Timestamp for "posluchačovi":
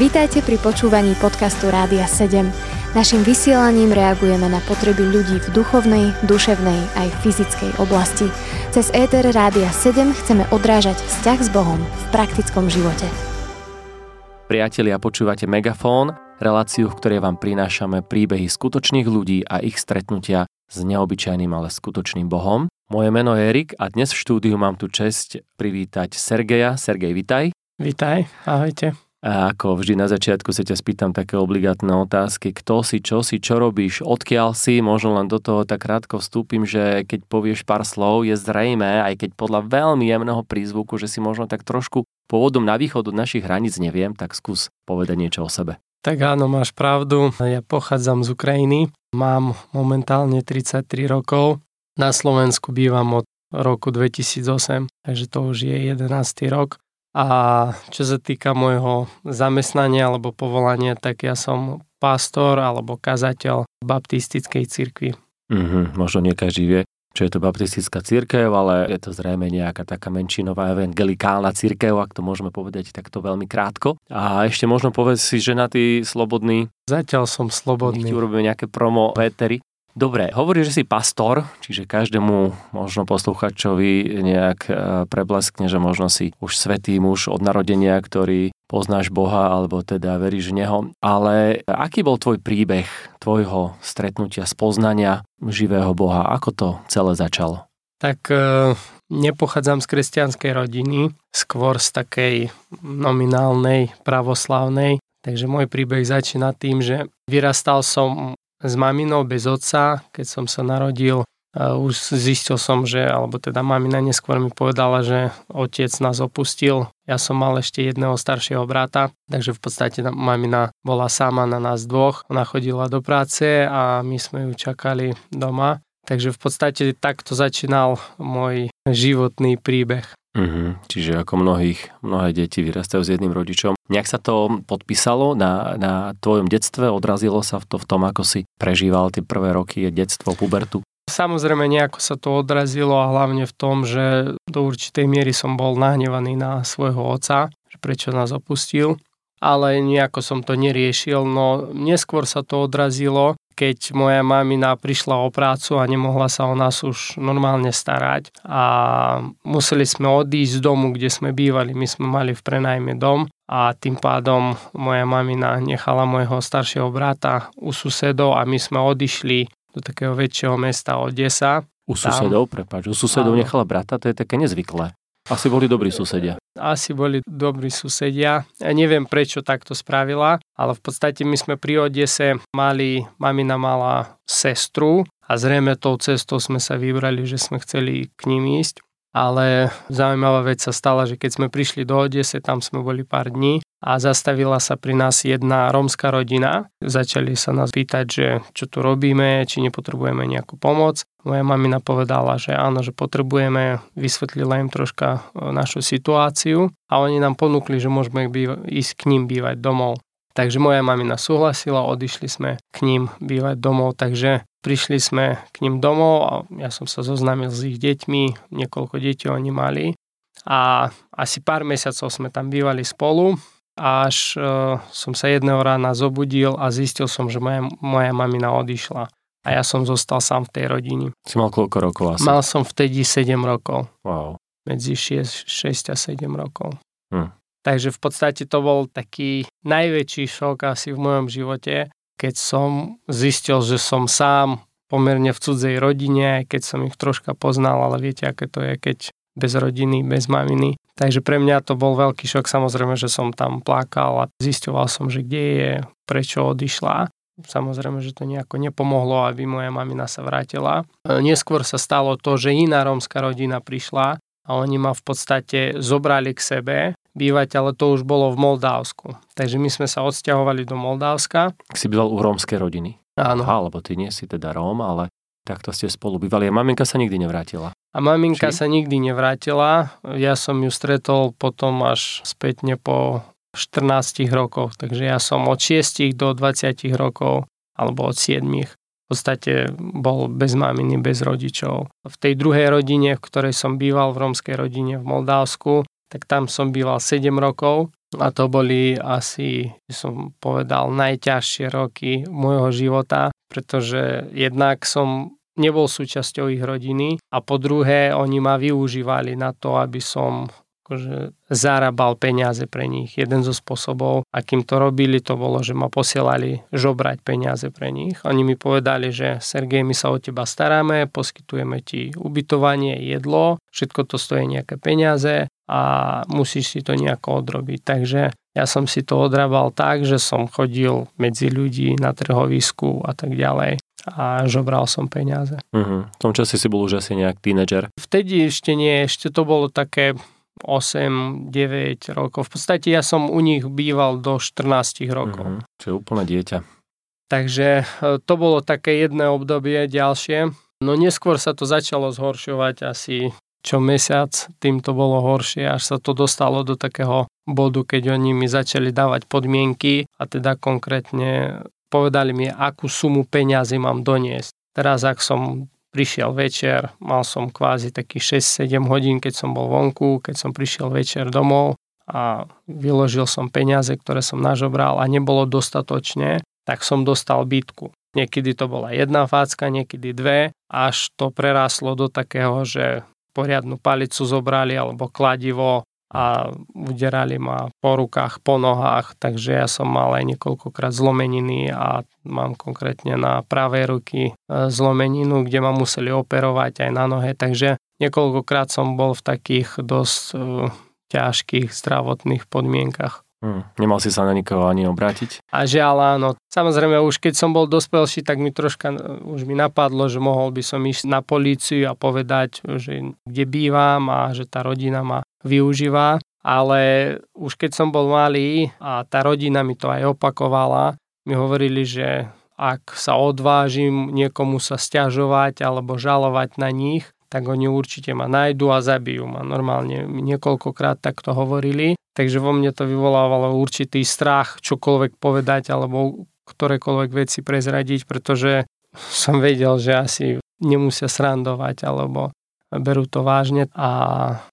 83.02-84.22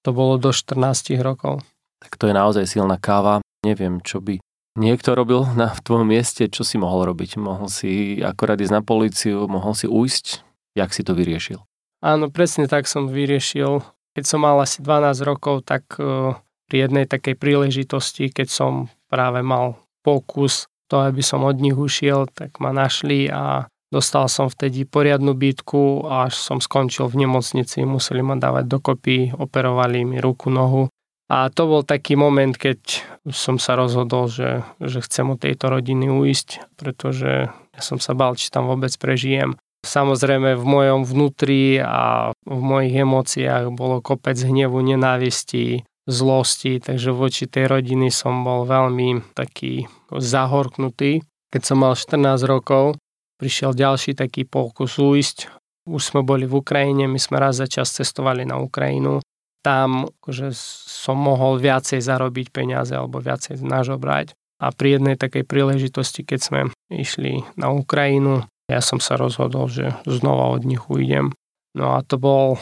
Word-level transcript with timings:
to 0.06 0.14
bolo 0.14 0.38
do 0.38 0.54
14 0.54 0.78
rokov. 1.18 1.66
Tak 1.98 2.14
to 2.14 2.30
je 2.30 2.34
naozaj 2.34 2.64
silná 2.70 2.94
káva. 2.94 3.42
Neviem, 3.66 3.98
čo 4.06 4.22
by 4.22 4.38
niekto 4.78 5.18
robil 5.18 5.42
na 5.58 5.74
v 5.74 5.82
tvojom 5.82 6.06
mieste, 6.06 6.46
čo 6.46 6.62
si 6.62 6.78
mohol 6.78 7.10
robiť? 7.10 7.42
Mohol 7.42 7.66
si 7.66 8.22
akorát 8.22 8.62
ísť 8.62 8.74
na 8.74 8.82
políciu, 8.86 9.50
mohol 9.50 9.74
si 9.74 9.90
ujsť? 9.90 10.46
Jak 10.78 10.94
si 10.94 11.02
to 11.02 11.18
vyriešil? 11.18 11.67
Áno, 11.98 12.30
presne 12.30 12.70
tak 12.70 12.86
som 12.86 13.10
vyriešil. 13.10 13.82
Keď 14.14 14.24
som 14.24 14.46
mal 14.46 14.58
asi 14.62 14.82
12 14.82 15.22
rokov, 15.26 15.66
tak 15.66 15.84
e, 15.98 16.34
pri 16.70 16.76
jednej 16.86 17.06
takej 17.10 17.34
príležitosti, 17.34 18.30
keď 18.30 18.48
som 18.50 18.72
práve 19.10 19.42
mal 19.42 19.78
pokus 20.06 20.70
to, 20.86 21.02
aby 21.02 21.20
som 21.20 21.42
od 21.42 21.58
nich 21.58 21.74
ušiel, 21.74 22.30
tak 22.30 22.62
ma 22.62 22.70
našli 22.70 23.26
a 23.28 23.66
Dostal 23.88 24.28
som 24.28 24.52
vtedy 24.52 24.84
poriadnu 24.84 25.32
bytku 25.32 26.04
až 26.04 26.36
som 26.36 26.60
skončil 26.60 27.08
v 27.08 27.24
nemocnici, 27.24 27.88
museli 27.88 28.20
ma 28.20 28.36
dávať 28.36 28.68
dokopy, 28.68 29.32
operovali 29.32 30.04
mi 30.04 30.20
ruku, 30.20 30.52
nohu. 30.52 30.92
A 31.32 31.48
to 31.48 31.64
bol 31.64 31.80
taký 31.84 32.12
moment, 32.12 32.52
keď 32.56 33.04
som 33.32 33.56
sa 33.56 33.80
rozhodol, 33.80 34.28
že, 34.28 34.64
že 34.80 35.00
chcem 35.00 35.28
od 35.32 35.40
tejto 35.40 35.72
rodiny 35.72 36.12
uísť, 36.12 36.68
pretože 36.76 37.48
ja 37.48 37.80
som 37.80 37.96
sa 37.96 38.12
bal, 38.12 38.36
či 38.36 38.52
tam 38.52 38.68
vôbec 38.68 38.92
prežijem. 39.00 39.56
Samozrejme 39.86 40.58
v 40.58 40.64
mojom 40.66 41.06
vnútri 41.06 41.78
a 41.78 42.34
v 42.42 42.60
mojich 42.60 42.98
emóciách 42.98 43.70
bolo 43.70 44.02
kopec 44.02 44.34
hnevu, 44.34 44.82
nenávisti, 44.82 45.86
zlosti, 46.08 46.82
takže 46.82 47.14
voči 47.14 47.46
tej 47.46 47.70
rodiny 47.70 48.10
som 48.10 48.42
bol 48.42 48.66
veľmi 48.66 49.36
taký 49.36 49.86
zahorknutý. 50.10 51.22
Keď 51.54 51.62
som 51.62 51.84
mal 51.84 51.94
14 51.94 52.42
rokov, 52.48 52.98
prišiel 53.38 53.76
ďalší 53.76 54.18
taký 54.18 54.48
pokus 54.48 54.98
ujsť. 54.98 55.52
Už 55.88 56.02
sme 56.02 56.20
boli 56.26 56.44
v 56.44 56.58
Ukrajine, 56.58 57.08
my 57.08 57.16
sme 57.16 57.40
raz 57.40 57.62
za 57.62 57.70
čas 57.70 57.94
cestovali 57.94 58.44
na 58.44 58.60
Ukrajinu. 58.60 59.22
Tam 59.62 60.08
akože 60.08 60.52
som 60.88 61.16
mohol 61.16 61.56
viacej 61.60 62.02
zarobiť 62.02 62.52
peniaze 62.52 62.92
alebo 62.92 63.22
viacej 63.22 63.62
nažobrať. 63.62 64.34
A 64.58 64.74
pri 64.74 64.98
jednej 64.98 65.14
takej 65.14 65.46
príležitosti, 65.46 66.26
keď 66.26 66.40
sme 66.42 66.60
išli 66.90 67.46
na 67.54 67.70
Ukrajinu, 67.70 68.42
ja 68.68 68.84
som 68.84 69.00
sa 69.00 69.16
rozhodol, 69.16 69.72
že 69.72 69.96
znova 70.04 70.52
od 70.52 70.62
nich 70.68 70.84
ujdem. 70.92 71.32
No 71.72 71.96
a 71.96 72.04
to 72.04 72.20
bol 72.20 72.60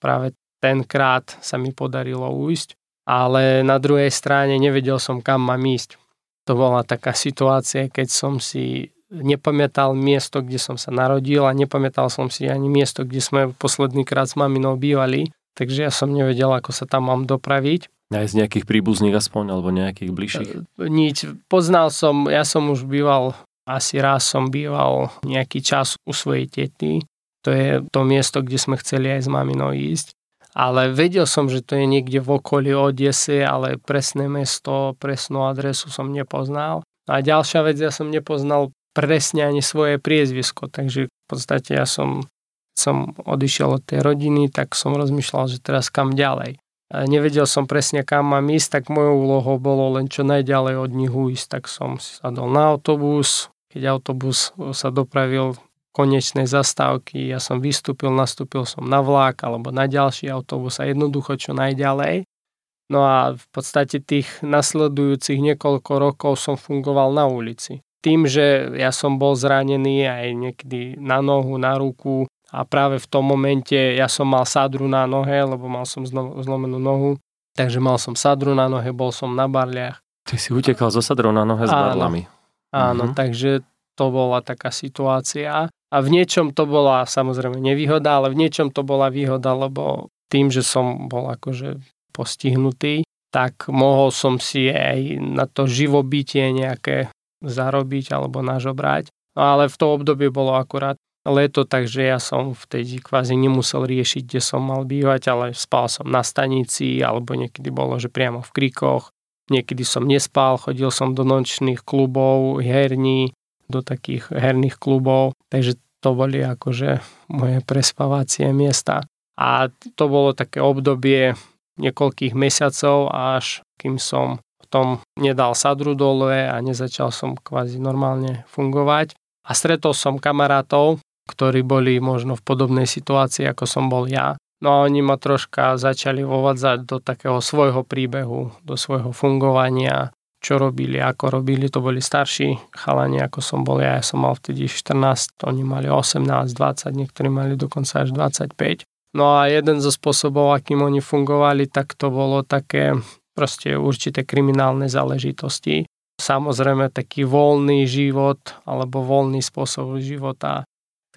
práve 0.00 0.32
tenkrát 0.64 1.36
sa 1.44 1.60
mi 1.60 1.76
podarilo 1.76 2.32
ujsť, 2.32 2.74
ale 3.04 3.60
na 3.66 3.76
druhej 3.76 4.08
strane 4.08 4.56
nevedel 4.56 4.96
som, 4.96 5.20
kam 5.20 5.44
mám 5.44 5.60
ísť. 5.60 6.00
To 6.48 6.58
bola 6.58 6.82
taká 6.82 7.14
situácia, 7.14 7.86
keď 7.86 8.08
som 8.10 8.42
si 8.42 8.90
nepamätal 9.12 9.92
miesto, 9.92 10.40
kde 10.40 10.56
som 10.56 10.80
sa 10.80 10.88
narodil 10.88 11.44
a 11.44 11.52
nepamätal 11.52 12.08
som 12.08 12.32
si 12.32 12.48
ani 12.48 12.66
miesto, 12.72 13.04
kde 13.04 13.20
sme 13.20 13.40
posledný 13.52 14.08
krát 14.08 14.32
s 14.32 14.40
maminou 14.40 14.80
bývali, 14.80 15.28
takže 15.52 15.84
ja 15.84 15.92
som 15.92 16.08
nevedel, 16.10 16.48
ako 16.48 16.72
sa 16.72 16.88
tam 16.88 17.12
mám 17.12 17.28
dopraviť. 17.28 17.92
Aj 18.12 18.28
z 18.28 18.44
nejakých 18.44 18.64
príbuzných 18.64 19.16
aspoň, 19.16 19.44
alebo 19.52 19.68
nejakých 19.72 20.10
bližších? 20.12 20.50
E, 20.80 20.88
nič. 20.88 21.28
Poznal 21.48 21.92
som, 21.92 22.28
ja 22.28 22.44
som 22.44 22.68
už 22.72 22.84
býval, 22.88 23.36
asi 23.68 24.02
raz 24.02 24.26
som 24.26 24.50
býval 24.50 25.10
nejaký 25.22 25.62
čas 25.62 25.94
u 26.02 26.12
svojej 26.14 26.50
tety. 26.50 27.02
To 27.42 27.50
je 27.50 27.82
to 27.90 28.00
miesto, 28.06 28.42
kde 28.42 28.58
sme 28.58 28.78
chceli 28.78 29.10
aj 29.10 29.26
s 29.26 29.28
maminou 29.30 29.74
ísť. 29.74 30.14
Ale 30.52 30.92
vedel 30.92 31.24
som, 31.24 31.48
že 31.48 31.64
to 31.64 31.80
je 31.80 31.88
niekde 31.88 32.20
v 32.20 32.36
okolí 32.36 32.76
Odesy, 32.76 33.40
ale 33.40 33.80
presné 33.80 34.28
mesto, 34.28 34.92
presnú 35.00 35.48
adresu 35.48 35.88
som 35.88 36.12
nepoznal. 36.12 36.84
A 37.08 37.24
ďalšia 37.24 37.64
vec, 37.64 37.80
ja 37.80 37.88
som 37.88 38.12
nepoznal 38.12 38.70
presne 38.92 39.48
ani 39.48 39.64
svoje 39.64 39.96
priezvisko, 39.96 40.68
takže 40.68 41.08
v 41.08 41.26
podstate 41.26 41.72
ja 41.72 41.88
som, 41.88 42.28
som 42.76 43.16
odišiel 43.16 43.80
od 43.80 43.82
tej 43.82 44.04
rodiny, 44.04 44.52
tak 44.52 44.76
som 44.76 44.92
rozmýšľal, 44.92 45.48
že 45.48 45.64
teraz 45.64 45.88
kam 45.88 46.12
ďalej. 46.12 46.60
A 46.92 47.08
nevedel 47.08 47.48
som 47.48 47.64
presne 47.64 48.04
kam 48.04 48.36
mám 48.36 48.52
ísť, 48.52 48.68
tak 48.68 48.92
mojou 48.92 49.24
úlohou 49.24 49.56
bolo 49.56 49.96
len 49.96 50.12
čo 50.12 50.28
najďalej 50.28 50.76
od 50.76 50.90
nich 50.92 51.08
ujsť, 51.08 51.46
tak 51.48 51.64
som 51.64 51.96
sadol 51.96 52.52
na 52.52 52.76
autobus, 52.76 53.48
keď 53.72 53.82
autobus 53.88 54.52
sa 54.76 54.92
dopravil 54.92 55.56
konečnej 55.92 56.48
zastávky, 56.48 57.32
ja 57.32 57.40
som 57.40 57.60
vystúpil, 57.60 58.12
nastúpil 58.12 58.64
som 58.64 58.84
na 58.84 59.00
vlak 59.00 59.40
alebo 59.44 59.72
na 59.72 59.88
ďalší 59.88 60.28
autobus 60.28 60.80
a 60.80 60.88
jednoducho 60.88 61.36
čo 61.36 61.52
najďalej. 61.52 62.28
No 62.92 63.04
a 63.04 63.32
v 63.36 63.46
podstate 63.52 64.04
tých 64.04 64.28
nasledujúcich 64.44 65.40
niekoľko 65.40 65.92
rokov 65.96 66.32
som 66.40 66.60
fungoval 66.60 67.16
na 67.16 67.24
ulici 67.24 67.80
tým, 68.02 68.26
že 68.26 68.74
ja 68.74 68.90
som 68.90 69.16
bol 69.16 69.38
zranený 69.38 70.10
aj 70.10 70.26
niekedy 70.34 70.98
na 70.98 71.22
nohu, 71.22 71.54
na 71.54 71.78
ruku 71.78 72.26
a 72.50 72.66
práve 72.66 72.98
v 72.98 73.06
tom 73.06 73.24
momente 73.30 73.78
ja 73.78 74.10
som 74.10 74.26
mal 74.26 74.42
sadru 74.42 74.90
na 74.90 75.06
nohe, 75.06 75.38
lebo 75.38 75.70
mal 75.70 75.86
som 75.86 76.02
zlomenú 76.04 76.82
nohu, 76.82 77.16
takže 77.54 77.78
mal 77.78 77.96
som 78.02 78.18
sadru 78.18 78.58
na 78.58 78.66
nohe, 78.66 78.90
bol 78.90 79.14
som 79.14 79.30
na 79.32 79.46
barliach 79.46 80.02
Ty 80.22 80.38
si 80.38 80.54
utekal 80.54 80.90
zo 80.94 81.02
sadrou 81.02 81.34
na 81.34 81.42
nohe 81.42 81.66
s 81.66 81.72
barlami. 81.72 82.22
Áno, 82.26 82.41
mm-hmm. 82.72 83.14
takže 83.14 83.60
to 83.94 84.08
bola 84.08 84.40
taká 84.40 84.72
situácia. 84.72 85.68
A 85.68 85.96
v 86.00 86.08
niečom 86.08 86.56
to 86.56 86.64
bola 86.64 87.04
samozrejme 87.04 87.60
nevýhoda, 87.60 88.16
ale 88.16 88.32
v 88.32 88.40
niečom 88.48 88.72
to 88.72 88.80
bola 88.80 89.12
výhoda, 89.12 89.52
lebo 89.52 90.08
tým, 90.32 90.48
že 90.48 90.64
som 90.64 91.12
bol 91.12 91.28
akože 91.28 91.76
postihnutý, 92.16 93.04
tak 93.28 93.68
mohol 93.68 94.08
som 94.08 94.40
si 94.40 94.72
aj 94.72 95.20
na 95.20 95.44
to 95.44 95.68
živobytie 95.68 96.48
nejaké 96.52 97.12
zarobiť 97.44 98.16
alebo 98.16 98.40
nažobrať. 98.40 99.12
No 99.36 99.56
ale 99.56 99.68
v 99.68 99.76
to 99.76 99.86
obdobie 99.96 100.32
bolo 100.32 100.56
akurát 100.56 100.96
leto, 101.24 101.64
takže 101.64 102.02
ja 102.02 102.18
som 102.18 102.52
vtedy 102.52 102.98
kvázi 102.98 103.38
nemusel 103.38 103.86
riešiť, 103.86 104.22
kde 104.26 104.40
som 104.42 104.64
mal 104.64 104.82
bývať, 104.84 105.30
ale 105.30 105.46
spal 105.54 105.86
som 105.86 106.08
na 106.08 106.20
stanici, 106.26 106.98
alebo 107.00 107.38
niekedy 107.38 107.70
bolo, 107.70 107.96
že 107.96 108.10
priamo 108.10 108.42
v 108.42 108.50
krikoch. 108.50 109.14
Niekedy 109.52 109.84
som 109.84 110.08
nespal, 110.08 110.56
chodil 110.56 110.88
som 110.88 111.12
do 111.12 111.28
nočných 111.28 111.84
klubov, 111.84 112.64
herní, 112.64 113.36
do 113.68 113.84
takých 113.84 114.32
herných 114.32 114.80
klubov, 114.80 115.36
takže 115.52 115.76
to 116.00 116.16
boli 116.16 116.40
akože 116.40 117.04
moje 117.28 117.60
prespávacie 117.62 118.48
miesta. 118.56 119.04
A 119.36 119.68
to 119.94 120.04
bolo 120.08 120.32
také 120.32 120.64
obdobie 120.64 121.36
niekoľkých 121.76 122.32
mesiacov, 122.36 123.12
až 123.12 123.60
kým 123.80 123.96
som 123.96 124.40
v 124.40 124.66
tom 124.68 124.88
nedal 125.20 125.56
sadru 125.56 125.92
dole 125.92 126.48
a 126.48 126.56
nezačal 126.60 127.12
som 127.12 127.36
kvázi 127.36 127.76
normálne 127.76 128.44
fungovať. 128.48 129.16
A 129.42 129.52
stretol 129.52 129.92
som 129.92 130.22
kamarátov, 130.22 131.02
ktorí 131.28 131.62
boli 131.62 131.98
možno 131.98 132.38
v 132.38 132.44
podobnej 132.44 132.86
situácii, 132.86 133.46
ako 133.46 133.64
som 133.66 133.86
bol 133.86 134.06
ja. 134.06 134.38
No 134.62 134.78
a 134.78 134.86
oni 134.86 135.02
ma 135.02 135.18
troška 135.18 135.74
začali 135.74 136.22
vovadzať 136.22 136.86
do 136.86 137.02
takého 137.02 137.42
svojho 137.42 137.82
príbehu, 137.82 138.54
do 138.62 138.78
svojho 138.78 139.10
fungovania, 139.10 140.14
čo 140.38 140.54
robili, 140.54 141.02
ako 141.02 141.42
robili. 141.42 141.66
To 141.66 141.82
boli 141.82 141.98
starší 141.98 142.70
chalani, 142.70 143.18
ako 143.18 143.42
som 143.42 143.66
bol 143.66 143.82
ja. 143.82 143.98
Ja 143.98 144.06
som 144.06 144.22
mal 144.22 144.38
vtedy 144.38 144.70
14, 144.70 145.42
oni 145.50 145.66
mali 145.66 145.90
18, 145.90 146.22
20, 146.54 146.94
niektorí 146.94 147.26
mali 147.26 147.58
dokonca 147.58 148.06
až 148.06 148.14
25. 148.14 148.86
No 149.18 149.34
a 149.34 149.50
jeden 149.50 149.82
zo 149.82 149.90
spôsobov, 149.90 150.54
akým 150.54 150.78
oni 150.78 151.02
fungovali, 151.02 151.66
tak 151.66 151.98
to 151.98 152.14
bolo 152.14 152.46
také 152.46 152.94
proste 153.34 153.74
určité 153.74 154.22
kriminálne 154.22 154.86
záležitosti. 154.86 155.90
Samozrejme 156.22 156.86
taký 156.94 157.26
voľný 157.26 157.82
život 157.90 158.38
alebo 158.62 159.02
voľný 159.02 159.42
spôsob 159.42 159.98
života. 159.98 160.62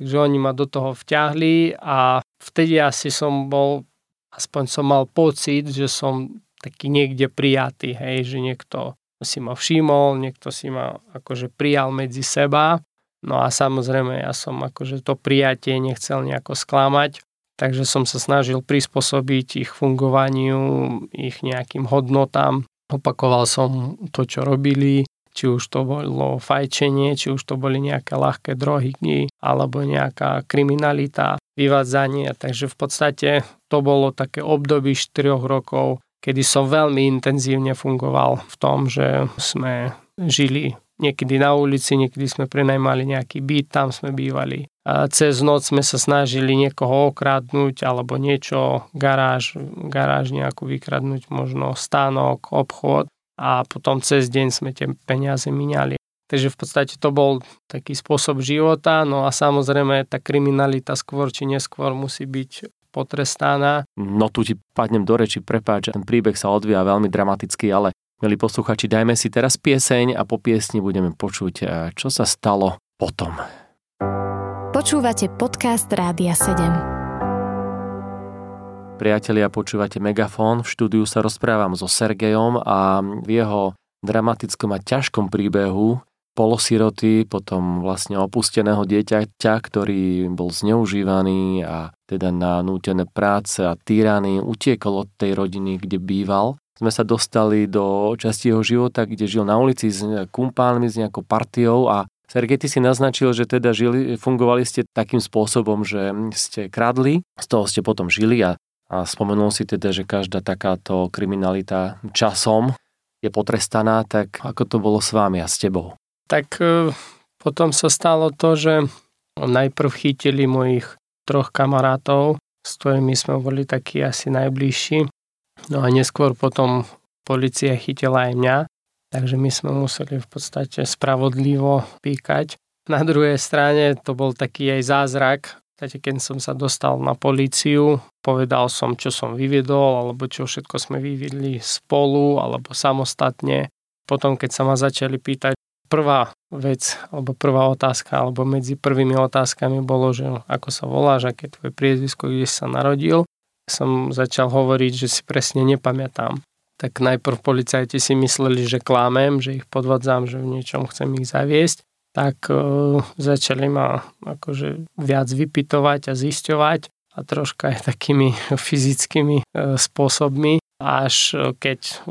Takže 0.01 0.17
oni 0.17 0.37
ma 0.41 0.51
do 0.51 0.65
toho 0.65 0.97
vťahli 0.97 1.77
a 1.77 2.24
vtedy 2.45 2.77
asi 2.77 3.09
som 3.09 3.49
bol, 3.49 3.89
aspoň 4.29 4.63
som 4.69 4.85
mal 4.85 5.09
pocit, 5.09 5.65
že 5.73 5.89
som 5.89 6.41
taký 6.61 6.89
niekde 6.89 7.29
prijatý, 7.29 7.97
hej, 7.97 8.25
že 8.25 8.37
niekto 8.41 8.97
si 9.25 9.41
ma 9.41 9.57
všimol, 9.57 10.21
niekto 10.21 10.53
si 10.53 10.69
ma 10.69 11.01
akože 11.17 11.49
prijal 11.49 11.89
medzi 11.89 12.21
seba. 12.21 12.81
No 13.25 13.41
a 13.41 13.49
samozrejme 13.49 14.21
ja 14.21 14.33
som 14.37 14.61
akože 14.61 15.01
to 15.01 15.17
prijatie 15.17 15.81
nechcel 15.81 16.21
nejako 16.21 16.53
sklamať, 16.53 17.25
takže 17.57 17.81
som 17.87 18.05
sa 18.05 18.21
snažil 18.21 18.61
prispôsobiť 18.61 19.65
ich 19.65 19.71
fungovaniu, 19.73 20.61
ich 21.09 21.41
nejakým 21.41 21.89
hodnotám. 21.89 22.69
Opakoval 22.85 23.49
som 23.49 23.97
to, 24.13 24.29
čo 24.29 24.45
robili, 24.45 25.09
či 25.35 25.51
už 25.51 25.61
to 25.67 25.83
bolo 25.83 26.39
fajčenie, 26.39 27.19
či 27.19 27.35
už 27.35 27.43
to 27.43 27.59
boli 27.59 27.83
nejaké 27.83 28.15
ľahké 28.15 28.55
drohy, 28.55 28.95
alebo 29.43 29.83
nejaká 29.83 30.47
kriminalita, 30.47 31.35
vyvádzanie. 31.59 32.31
Takže 32.31 32.71
v 32.71 32.75
podstate 32.79 33.29
to 33.67 33.83
bolo 33.83 34.15
také 34.15 34.39
obdobie 34.39 34.95
4 34.95 35.35
rokov, 35.43 35.99
kedy 36.23 36.41
som 36.41 36.71
veľmi 36.71 37.19
intenzívne 37.19 37.75
fungoval 37.75 38.39
v 38.47 38.55
tom, 38.55 38.87
že 38.87 39.27
sme 39.35 39.91
žili 40.15 40.73
niekedy 40.95 41.35
na 41.35 41.51
ulici, 41.51 41.99
niekedy 41.99 42.23
sme 42.23 42.45
prenajmali 42.47 43.03
nejaký 43.03 43.43
byt, 43.43 43.67
tam 43.67 43.91
sme 43.91 44.15
bývali. 44.15 44.63
A 44.87 45.11
cez 45.11 45.43
noc 45.43 45.67
sme 45.67 45.83
sa 45.83 45.99
snažili 45.99 46.55
niekoho 46.55 47.11
okradnúť 47.11 47.83
alebo 47.83 48.15
niečo, 48.15 48.87
garáž, 48.95 49.59
garáž 49.91 50.31
nejakú 50.31 50.69
vykradnúť, 50.69 51.27
možno 51.27 51.75
stánok, 51.75 52.53
obchod 52.53 53.11
a 53.35 53.67
potom 53.67 53.99
cez 53.99 54.31
deň 54.31 54.47
sme 54.51 54.69
tie 54.71 54.91
peniaze 55.07 55.47
miniali. 55.51 55.99
Takže 56.25 56.49
v 56.49 56.57
podstate 56.57 56.93
to 56.97 57.13
bol 57.13 57.37
taký 57.69 57.93
spôsob 57.93 58.41
života, 58.41 59.05
no 59.05 59.29
a 59.29 59.31
samozrejme 59.31 60.09
tá 60.09 60.17
kriminalita 60.17 60.97
skôr 60.97 61.29
či 61.29 61.45
neskôr 61.45 61.93
musí 61.93 62.25
byť 62.25 62.73
potrestaná. 62.89 63.85
No 63.99 64.31
tu 64.33 64.41
ti 64.41 64.57
padnem 64.73 65.05
do 65.05 65.13
reči, 65.19 65.43
prepáč, 65.43 65.93
ten 65.93 66.01
príbeh 66.01 66.33
sa 66.33 66.49
odvíja 66.49 66.81
veľmi 66.81 67.11
dramaticky, 67.11 67.69
ale 67.69 67.93
milí 68.23 68.41
posluchači, 68.41 68.89
dajme 68.89 69.13
si 69.13 69.29
teraz 69.29 69.59
pieseň 69.61 70.17
a 70.17 70.25
po 70.25 70.41
piesni 70.41 70.81
budeme 70.81 71.13
počuť, 71.13 71.55
eh, 71.61 71.69
čo 71.93 72.09
sa 72.09 72.25
stalo 72.25 72.81
potom. 72.97 73.35
Počúvate 74.73 75.29
podcast 75.29 75.87
Rádia 75.93 76.33
7. 76.33 77.04
Priatelia, 78.95 79.51
počúvate 79.51 79.99
Megafón. 79.99 80.63
V 80.63 80.71
štúdiu 80.71 81.03
sa 81.03 81.19
rozprávam 81.19 81.75
so 81.75 81.83
Sergejom 81.83 82.63
a 82.63 83.03
v 83.03 83.43
jeho 83.43 83.75
dramatickom 83.99 84.71
a 84.71 84.79
ťažkom 84.79 85.27
príbehu 85.27 85.99
polosiroty, 86.31 87.27
potom 87.27 87.83
vlastne 87.83 88.15
opusteného 88.19 88.87
dieťaťa, 88.87 89.53
ktorý 89.59 90.31
bol 90.31 90.51
zneužívaný 90.51 91.63
a 91.67 91.91
teda 92.07 92.31
na 92.31 92.63
nútené 92.63 93.03
práce 93.07 93.63
a 93.63 93.75
týrany 93.75 94.39
utiekol 94.39 95.07
od 95.07 95.09
tej 95.15 95.35
rodiny, 95.35 95.79
kde 95.79 95.99
býval. 95.99 96.55
Sme 96.75 96.91
sa 96.91 97.07
dostali 97.07 97.67
do 97.71 98.15
časti 98.19 98.51
jeho 98.51 98.63
života, 98.63 99.07
kde 99.07 99.27
žil 99.27 99.47
na 99.47 99.55
ulici 99.55 99.91
s 99.91 100.03
kumpánmi, 100.31 100.91
s 100.91 100.99
nejakou 100.99 101.23
partiou 101.23 101.87
a 101.87 102.07
Sergej, 102.25 102.57
ty 102.57 102.67
si 102.67 102.81
naznačil, 102.81 103.37
že 103.37 103.45
teda 103.45 103.69
žili, 103.71 104.17
fungovali 104.17 104.65
ste 104.65 104.81
takým 104.97 105.21
spôsobom, 105.21 105.85
že 105.85 106.09
ste 106.33 106.73
kradli, 106.73 107.21
z 107.37 107.45
toho 107.45 107.69
ste 107.69 107.85
potom 107.85 108.09
žili 108.09 108.41
a, 108.41 108.57
a 108.91 109.05
spomenul 109.05 109.49
si 109.49 109.65
teda, 109.65 109.89
že 109.89 110.05
každá 110.05 110.45
takáto 110.45 111.09
kriminalita 111.09 111.97
časom 112.13 112.73
je 113.21 113.29
potrestaná, 113.33 114.05
tak 114.05 114.37
ako 114.41 114.63
to 114.65 114.77
bolo 114.77 114.99
s 115.01 115.09
vámi 115.09 115.41
a 115.41 115.49
s 115.49 115.57
tebou? 115.57 115.97
tak 116.25 116.57
e, 116.61 116.91
potom 117.37 117.69
sa 117.69 117.87
stalo 117.89 118.33
to, 118.33 118.57
že 118.57 118.73
najprv 119.37 119.89
chytili 119.93 120.49
mojich 120.49 120.85
troch 121.25 121.53
kamarátov, 121.53 122.41
s 122.65 122.71
ktorými 122.81 123.13
sme 123.13 123.37
boli 123.41 123.65
takí 123.65 124.01
asi 124.01 124.33
najbližší. 124.33 125.05
No 125.69 125.77
a 125.81 125.87
neskôr 125.89 126.33
potom 126.33 126.85
policia 127.25 127.73
chytila 127.77 128.29
aj 128.29 128.33
mňa, 128.37 128.57
takže 129.13 129.35
my 129.37 129.49
sme 129.49 129.71
museli 129.73 130.21
v 130.21 130.27
podstate 130.27 130.85
spravodlivo 130.85 131.85
píkať. 132.01 132.57
Na 132.85 133.01
druhej 133.01 133.41
strane 133.41 133.97
to 133.97 134.13
bol 134.13 134.33
taký 134.33 134.77
aj 134.77 134.81
zázrak, 134.85 135.41
Takže 135.75 135.99
keď 135.99 136.23
som 136.23 136.39
sa 136.39 136.55
dostal 136.55 136.95
na 137.03 137.19
políciu, 137.19 137.99
povedal 138.23 138.71
som, 138.71 138.95
čo 138.95 139.11
som 139.11 139.35
vyviedol, 139.35 140.07
alebo 140.07 140.23
čo 140.31 140.47
všetko 140.47 140.75
sme 140.79 141.03
vyviedli 141.03 141.59
spolu, 141.59 142.39
alebo 142.39 142.71
samostatne. 142.71 143.67
Potom, 144.07 144.39
keď 144.39 144.49
sa 144.55 144.63
ma 144.63 144.79
začali 144.79 145.19
pýtať, 145.19 145.59
prvá 145.91 146.31
vec, 146.47 146.95
alebo 147.11 147.35
prvá 147.35 147.67
otázka, 147.69 148.23
alebo 148.23 148.47
medzi 148.47 148.79
prvými 148.79 149.19
otázkami 149.19 149.83
bolo, 149.83 150.15
že 150.15 150.25
ako 150.47 150.69
sa 150.71 150.87
voláš, 150.87 151.29
aké 151.29 151.51
tvoje 151.51 151.75
priezvisko, 151.75 152.31
kde 152.31 152.47
si 152.47 152.55
sa 152.55 152.71
narodil. 152.71 153.27
Som 153.67 154.15
začal 154.15 154.47
hovoriť, 154.47 154.91
že 154.95 155.07
si 155.09 155.21
presne 155.27 155.65
nepamätám. 155.65 156.39
Tak 156.75 156.99
najprv 156.99 157.39
policajti 157.39 157.99
si 158.03 158.13
mysleli, 158.15 158.67
že 158.67 158.83
klámem, 158.83 159.39
že 159.39 159.63
ich 159.63 159.65
podvádzam, 159.67 160.27
že 160.27 160.39
v 160.39 160.59
niečom 160.59 160.87
chcem 160.91 161.07
ich 161.19 161.27
zaviesť. 161.27 161.83
Tak 162.15 162.47
e, 162.47 162.55
začali 163.19 163.67
ma 163.67 163.99
akože 164.23 164.87
viac 164.95 165.27
vypitovať 165.27 166.01
a 166.09 166.13
zisťovať 166.15 166.81
a 167.15 167.19
troška 167.27 167.75
aj 167.75 167.91
takými 167.91 168.31
fyzickými 168.67 169.43
e, 169.43 169.75
spôsobmi 169.75 170.63
až 170.79 171.15
e, 171.35 171.39
keď 171.59 172.07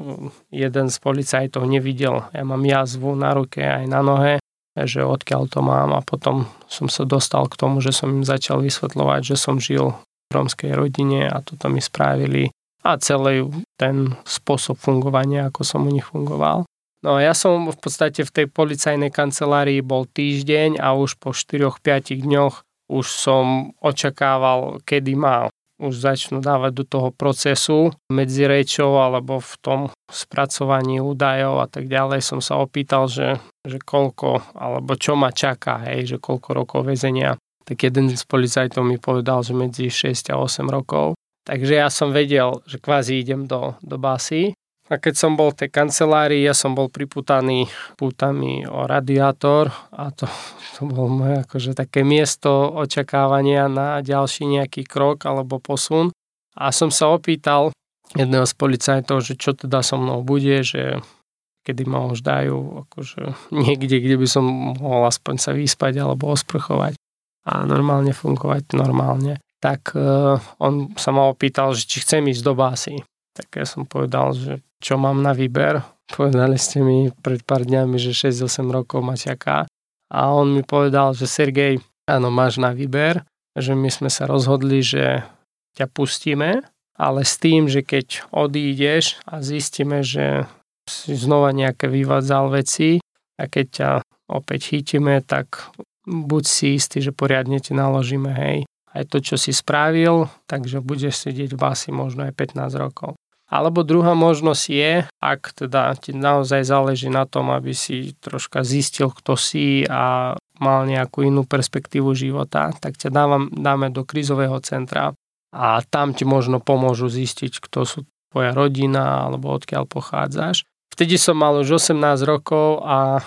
jeden 0.53 0.87
z 0.93 0.97
policajtov 1.01 1.65
nevidel, 1.65 2.29
ja 2.37 2.45
mám 2.45 2.61
jazvu 2.65 3.17
na 3.17 3.33
ruke 3.33 3.65
aj 3.65 3.85
na 3.89 4.01
nohe, 4.05 4.35
že 4.77 5.07
odkiaľ 5.07 5.49
to 5.49 5.65
mám 5.65 5.97
a 5.97 6.05
potom 6.05 6.51
som 6.69 6.91
sa 6.93 7.09
dostal 7.09 7.49
k 7.49 7.57
tomu, 7.57 7.81
že 7.81 7.95
som 7.95 8.13
im 8.13 8.27
začal 8.27 8.61
vysvetľovať, 8.61 9.21
že 9.35 9.37
som 9.41 9.57
žil 9.57 9.97
v 10.29 10.31
romskej 10.35 10.75
rodine 10.75 11.31
a 11.31 11.41
toto 11.41 11.71
mi 11.71 11.79
spravili 11.79 12.51
a 12.85 13.01
celý 13.01 13.49
ten 13.81 14.13
spôsob 14.29 14.77
fungovania, 14.77 15.49
ako 15.49 15.65
som 15.65 15.89
u 15.89 15.91
nich 15.91 16.05
fungoval. 16.05 16.69
No 17.05 17.21
ja 17.21 17.37
som 17.37 17.69
v 17.69 17.77
podstate 17.77 18.25
v 18.25 18.33
tej 18.33 18.47
policajnej 18.49 19.13
kancelárii 19.13 19.85
bol 19.85 20.09
týždeň 20.09 20.81
a 20.81 20.97
už 20.97 21.21
po 21.21 21.37
4-5 21.37 22.25
dňoch 22.25 22.65
už 22.89 23.07
som 23.07 23.77
očakával, 23.85 24.81
kedy 24.89 25.13
ma 25.13 25.53
už 25.77 25.95
začnú 26.01 26.41
dávať 26.41 26.73
do 26.81 26.85
toho 26.89 27.09
procesu 27.13 27.93
medzi 28.09 28.49
rečou 28.49 28.97
alebo 29.05 29.37
v 29.37 29.55
tom 29.61 29.81
spracovaní 30.09 31.03
údajov 31.03 31.61
a 31.61 31.67
tak 31.69 31.93
ďalej 31.93 32.25
som 32.25 32.41
sa 32.41 32.57
opýtal, 32.57 33.11
že, 33.11 33.37
že 33.67 33.77
koľko 33.83 34.57
alebo 34.57 34.97
čo 34.97 35.13
ma 35.19 35.29
čaká, 35.29 35.85
hej, 35.85 36.17
že 36.17 36.17
koľko 36.17 36.49
rokov 36.57 36.81
väzenia. 36.89 37.37
Tak 37.65 37.85
jeden 37.85 38.13
z 38.13 38.25
policajtov 38.25 38.81
mi 38.81 38.97
povedal, 38.97 39.45
že 39.45 39.53
medzi 39.57 39.93
6 39.93 40.33
a 40.33 40.41
8 40.41 40.69
rokov. 40.69 41.17
Takže 41.45 41.77
ja 41.77 41.93
som 41.93 42.13
vedel, 42.13 42.65
že 42.65 42.81
kvázi 42.81 43.21
idem 43.21 43.45
do, 43.45 43.77
do 43.85 44.01
basy. 44.01 44.57
A 44.93 45.01
keď 45.01 45.15
som 45.17 45.33
bol 45.33 45.49
v 45.49 45.65
tej 45.65 45.71
kancelárii, 45.73 46.45
ja 46.45 46.53
som 46.53 46.77
bol 46.77 46.93
priputaný 46.93 47.73
pútami 47.97 48.69
o 48.69 48.85
radiátor 48.85 49.73
a 49.89 50.13
to, 50.13 50.29
to 50.77 50.85
bolo 50.85 51.09
moje 51.09 51.41
akože 51.41 51.73
také 51.73 52.05
miesto 52.05 52.69
očakávania 52.69 53.65
na 53.73 54.05
ďalší 54.05 54.45
nejaký 54.45 54.85
krok 54.85 55.25
alebo 55.25 55.57
posun. 55.57 56.13
A 56.53 56.69
som 56.69 56.93
sa 56.93 57.09
opýtal 57.09 57.73
jedného 58.13 58.45
z 58.45 58.55
policajtov, 58.61 59.25
že 59.25 59.41
čo 59.41 59.57
teda 59.57 59.81
so 59.81 59.97
mnou 59.97 60.21
bude, 60.21 60.61
že 60.61 61.01
kedy 61.65 61.89
ma 61.89 62.05
už 62.13 62.21
dajú 62.21 62.85
akože 62.85 63.23
niekde, 63.65 64.05
kde 64.05 64.21
by 64.21 64.29
som 64.29 64.45
mohol 64.77 65.09
aspoň 65.09 65.35
sa 65.41 65.57
vyspať 65.57 65.97
alebo 66.05 66.29
osprchovať 66.29 67.01
a 67.49 67.65
normálne 67.65 68.13
fungovať 68.13 68.77
normálne. 68.77 69.41
Tak 69.65 69.97
uh, 69.97 70.37
on 70.61 70.93
sa 71.01 71.09
ma 71.09 71.25
opýtal, 71.25 71.73
že 71.73 71.89
či 71.89 72.05
chcem 72.05 72.21
ísť 72.29 72.45
do 72.45 72.53
básy. 72.53 73.01
Tak 73.33 73.49
ja 73.57 73.65
som 73.65 73.89
povedal, 73.89 74.37
že 74.37 74.61
čo 74.83 74.99
mám 75.01 75.21
na 75.21 75.37
výber. 75.37 75.83
Povedali 76.11 76.57
ste 76.61 76.85
mi 76.85 77.09
pred 77.11 77.41
pár 77.43 77.65
dňami, 77.65 77.97
že 77.97 78.13
6-8 78.13 78.69
rokov 78.69 79.01
ma 79.01 79.17
čaká. 79.17 79.65
A 80.13 80.21
on 80.31 80.53
mi 80.55 80.63
povedal, 80.63 81.17
že 81.17 81.27
Sergej, 81.27 81.81
áno, 82.07 82.29
máš 82.29 82.61
na 82.61 82.71
výber, 82.71 83.25
že 83.57 83.73
my 83.73 83.89
sme 83.89 84.11
sa 84.13 84.29
rozhodli, 84.29 84.85
že 84.85 85.25
ťa 85.75 85.87
pustíme, 85.91 86.63
ale 86.95 87.21
s 87.27 87.41
tým, 87.41 87.67
že 87.67 87.83
keď 87.83 88.31
odídeš 88.31 89.19
a 89.27 89.43
zistíme, 89.43 90.07
že 90.07 90.47
si 90.87 91.17
znova 91.17 91.51
nejaké 91.51 91.91
vyvádzal 91.91 92.55
veci 92.55 93.03
a 93.41 93.45
keď 93.49 93.67
ťa 93.67 93.91
opäť 94.31 94.77
chytíme, 94.77 95.19
tak 95.25 95.73
buď 96.07 96.43
si 96.45 96.67
istý, 96.77 97.01
že 97.01 97.11
poriadne 97.11 97.59
ti 97.59 97.73
naložíme, 97.73 98.31
hej, 98.31 98.69
aj 98.95 99.03
to, 99.11 99.19
čo 99.19 99.35
si 99.41 99.51
spravil, 99.51 100.31
takže 100.47 100.85
budeš 100.85 101.27
sedieť 101.27 101.57
v 101.57 101.59
basi 101.59 101.91
možno 101.91 102.29
aj 102.29 102.37
15 102.37 102.79
rokov. 102.79 103.19
Alebo 103.55 103.87
druhá 103.87 104.19
možnosť 104.19 104.65
je, 104.67 104.93
ak 105.23 105.55
teda 105.55 105.95
ti 105.95 106.11
naozaj 106.11 106.67
záleží 106.67 107.07
na 107.07 107.23
tom, 107.23 107.55
aby 107.55 107.71
si 107.71 108.19
troška 108.19 108.67
zistil, 108.67 109.15
kto 109.15 109.39
si 109.39 109.87
a 109.87 110.35
mal 110.59 110.81
nejakú 110.91 111.23
inú 111.23 111.47
perspektívu 111.47 112.19
života, 112.19 112.75
tak 112.75 112.99
ťa 112.99 113.15
dávam, 113.15 113.47
dáme 113.55 113.95
do 113.95 114.03
krízového 114.03 114.59
centra 114.59 115.15
a 115.55 115.79
tam 115.87 116.19
ti 116.19 116.27
možno 116.27 116.59
pomôžu 116.59 117.07
zistiť, 117.07 117.63
kto 117.63 117.79
sú 117.87 117.99
tvoja 118.35 118.51
rodina 118.51 119.31
alebo 119.31 119.55
odkiaľ 119.55 119.87
pochádzaš. 119.87 120.67
Vtedy 120.91 121.15
som 121.15 121.39
mal 121.39 121.55
už 121.63 121.79
18 121.79 121.95
rokov 122.27 122.83
a 122.83 123.23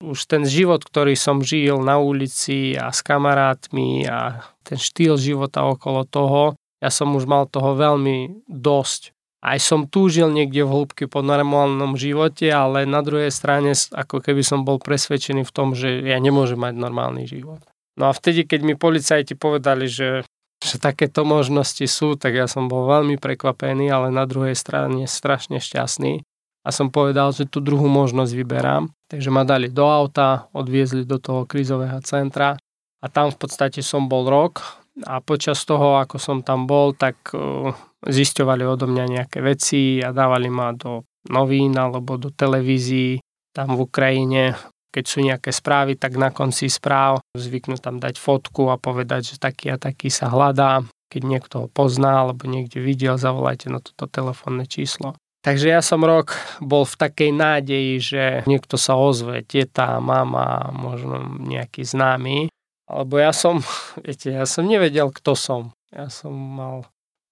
už 0.00 0.18
ten 0.24 0.48
život, 0.48 0.80
ktorý 0.80 1.12
som 1.12 1.44
žil 1.44 1.76
na 1.84 2.00
ulici 2.00 2.72
a 2.72 2.88
s 2.88 3.04
kamarátmi 3.04 4.08
a 4.08 4.40
ten 4.64 4.80
štýl 4.80 5.20
života 5.20 5.68
okolo 5.68 6.08
toho, 6.08 6.56
ja 6.80 6.88
som 6.88 7.12
už 7.12 7.28
mal 7.28 7.44
toho 7.50 7.76
veľmi 7.76 8.48
dosť 8.48 9.17
aj 9.38 9.58
som 9.62 9.86
túžil 9.86 10.34
niekde 10.34 10.66
v 10.66 10.72
hĺbke 10.74 11.04
po 11.06 11.22
normálnom 11.22 11.94
živote, 11.94 12.50
ale 12.50 12.82
na 12.90 13.06
druhej 13.06 13.30
strane 13.30 13.70
ako 13.74 14.18
keby 14.18 14.42
som 14.42 14.66
bol 14.66 14.82
presvedčený 14.82 15.46
v 15.46 15.54
tom, 15.54 15.78
že 15.78 16.02
ja 16.02 16.18
nemôžem 16.18 16.58
mať 16.58 16.74
normálny 16.74 17.30
život. 17.30 17.62
No 17.98 18.10
a 18.10 18.12
vtedy, 18.14 18.46
keď 18.46 18.60
mi 18.66 18.74
policajti 18.74 19.38
povedali, 19.38 19.86
že, 19.86 20.26
že 20.62 20.76
takéto 20.78 21.22
možnosti 21.22 21.82
sú, 21.86 22.18
tak 22.18 22.34
ja 22.34 22.46
som 22.50 22.66
bol 22.66 22.86
veľmi 22.90 23.18
prekvapený, 23.18 23.90
ale 23.90 24.14
na 24.14 24.26
druhej 24.26 24.54
strane 24.58 25.06
strašne 25.06 25.62
šťastný. 25.62 26.22
A 26.66 26.74
som 26.74 26.90
povedal, 26.90 27.30
že 27.30 27.46
tú 27.46 27.62
druhú 27.62 27.86
možnosť 27.86 28.34
vyberám. 28.34 28.90
Takže 29.06 29.30
ma 29.30 29.46
dali 29.46 29.70
do 29.70 29.86
auta, 29.86 30.50
odviezli 30.54 31.06
do 31.06 31.18
toho 31.22 31.46
krízového 31.46 31.98
centra 32.02 32.58
a 32.98 33.06
tam 33.06 33.30
v 33.30 33.38
podstate 33.38 33.80
som 33.80 34.10
bol 34.10 34.26
rok 34.26 34.77
a 35.06 35.22
počas 35.22 35.62
toho, 35.62 36.00
ako 36.00 36.16
som 36.18 36.38
tam 36.42 36.66
bol, 36.66 36.96
tak 36.96 37.30
uh, 37.34 37.70
zisťovali 38.06 38.64
odo 38.66 38.90
mňa 38.90 39.04
nejaké 39.20 39.38
veci 39.42 40.02
a 40.02 40.10
dávali 40.10 40.50
ma 40.50 40.74
do 40.74 41.06
novín 41.30 41.76
alebo 41.76 42.16
do 42.16 42.32
televízií 42.32 43.20
tam 43.54 43.74
v 43.74 43.84
Ukrajine. 43.86 44.56
Keď 44.88 45.04
sú 45.04 45.18
nejaké 45.20 45.52
správy, 45.52 46.00
tak 46.00 46.16
na 46.16 46.32
konci 46.32 46.72
správ 46.72 47.20
zvyknú 47.36 47.76
tam 47.76 48.00
dať 48.00 48.16
fotku 48.16 48.72
a 48.72 48.80
povedať, 48.80 49.36
že 49.36 49.42
taký 49.42 49.74
a 49.74 49.76
taký 49.76 50.08
sa 50.08 50.32
hľadá. 50.32 50.82
Keď 51.12 51.22
niekto 51.24 51.54
ho 51.64 51.66
pozná 51.68 52.24
alebo 52.24 52.48
niekde 52.48 52.80
videl, 52.80 53.20
zavolajte 53.20 53.68
na 53.68 53.80
toto 53.84 54.08
telefónne 54.08 54.64
číslo. 54.64 55.16
Takže 55.38 55.70
ja 55.70 55.80
som 55.80 56.02
rok 56.02 56.34
bol 56.58 56.82
v 56.82 56.98
takej 56.98 57.30
nádeji, 57.30 57.94
že 58.02 58.22
niekto 58.44 58.74
sa 58.74 58.98
ozve, 58.98 59.46
teta, 59.46 60.02
mama, 60.02 60.68
možno 60.74 61.24
nejaký 61.40 61.86
známy. 61.86 62.50
Alebo 62.88 63.20
ja 63.20 63.36
som, 63.36 63.60
viete, 64.04 64.32
ja 64.32 64.48
som 64.48 64.64
nevedel, 64.64 65.12
kto 65.12 65.36
som. 65.36 65.76
Ja 65.92 66.08
som 66.08 66.32
mal 66.32 66.88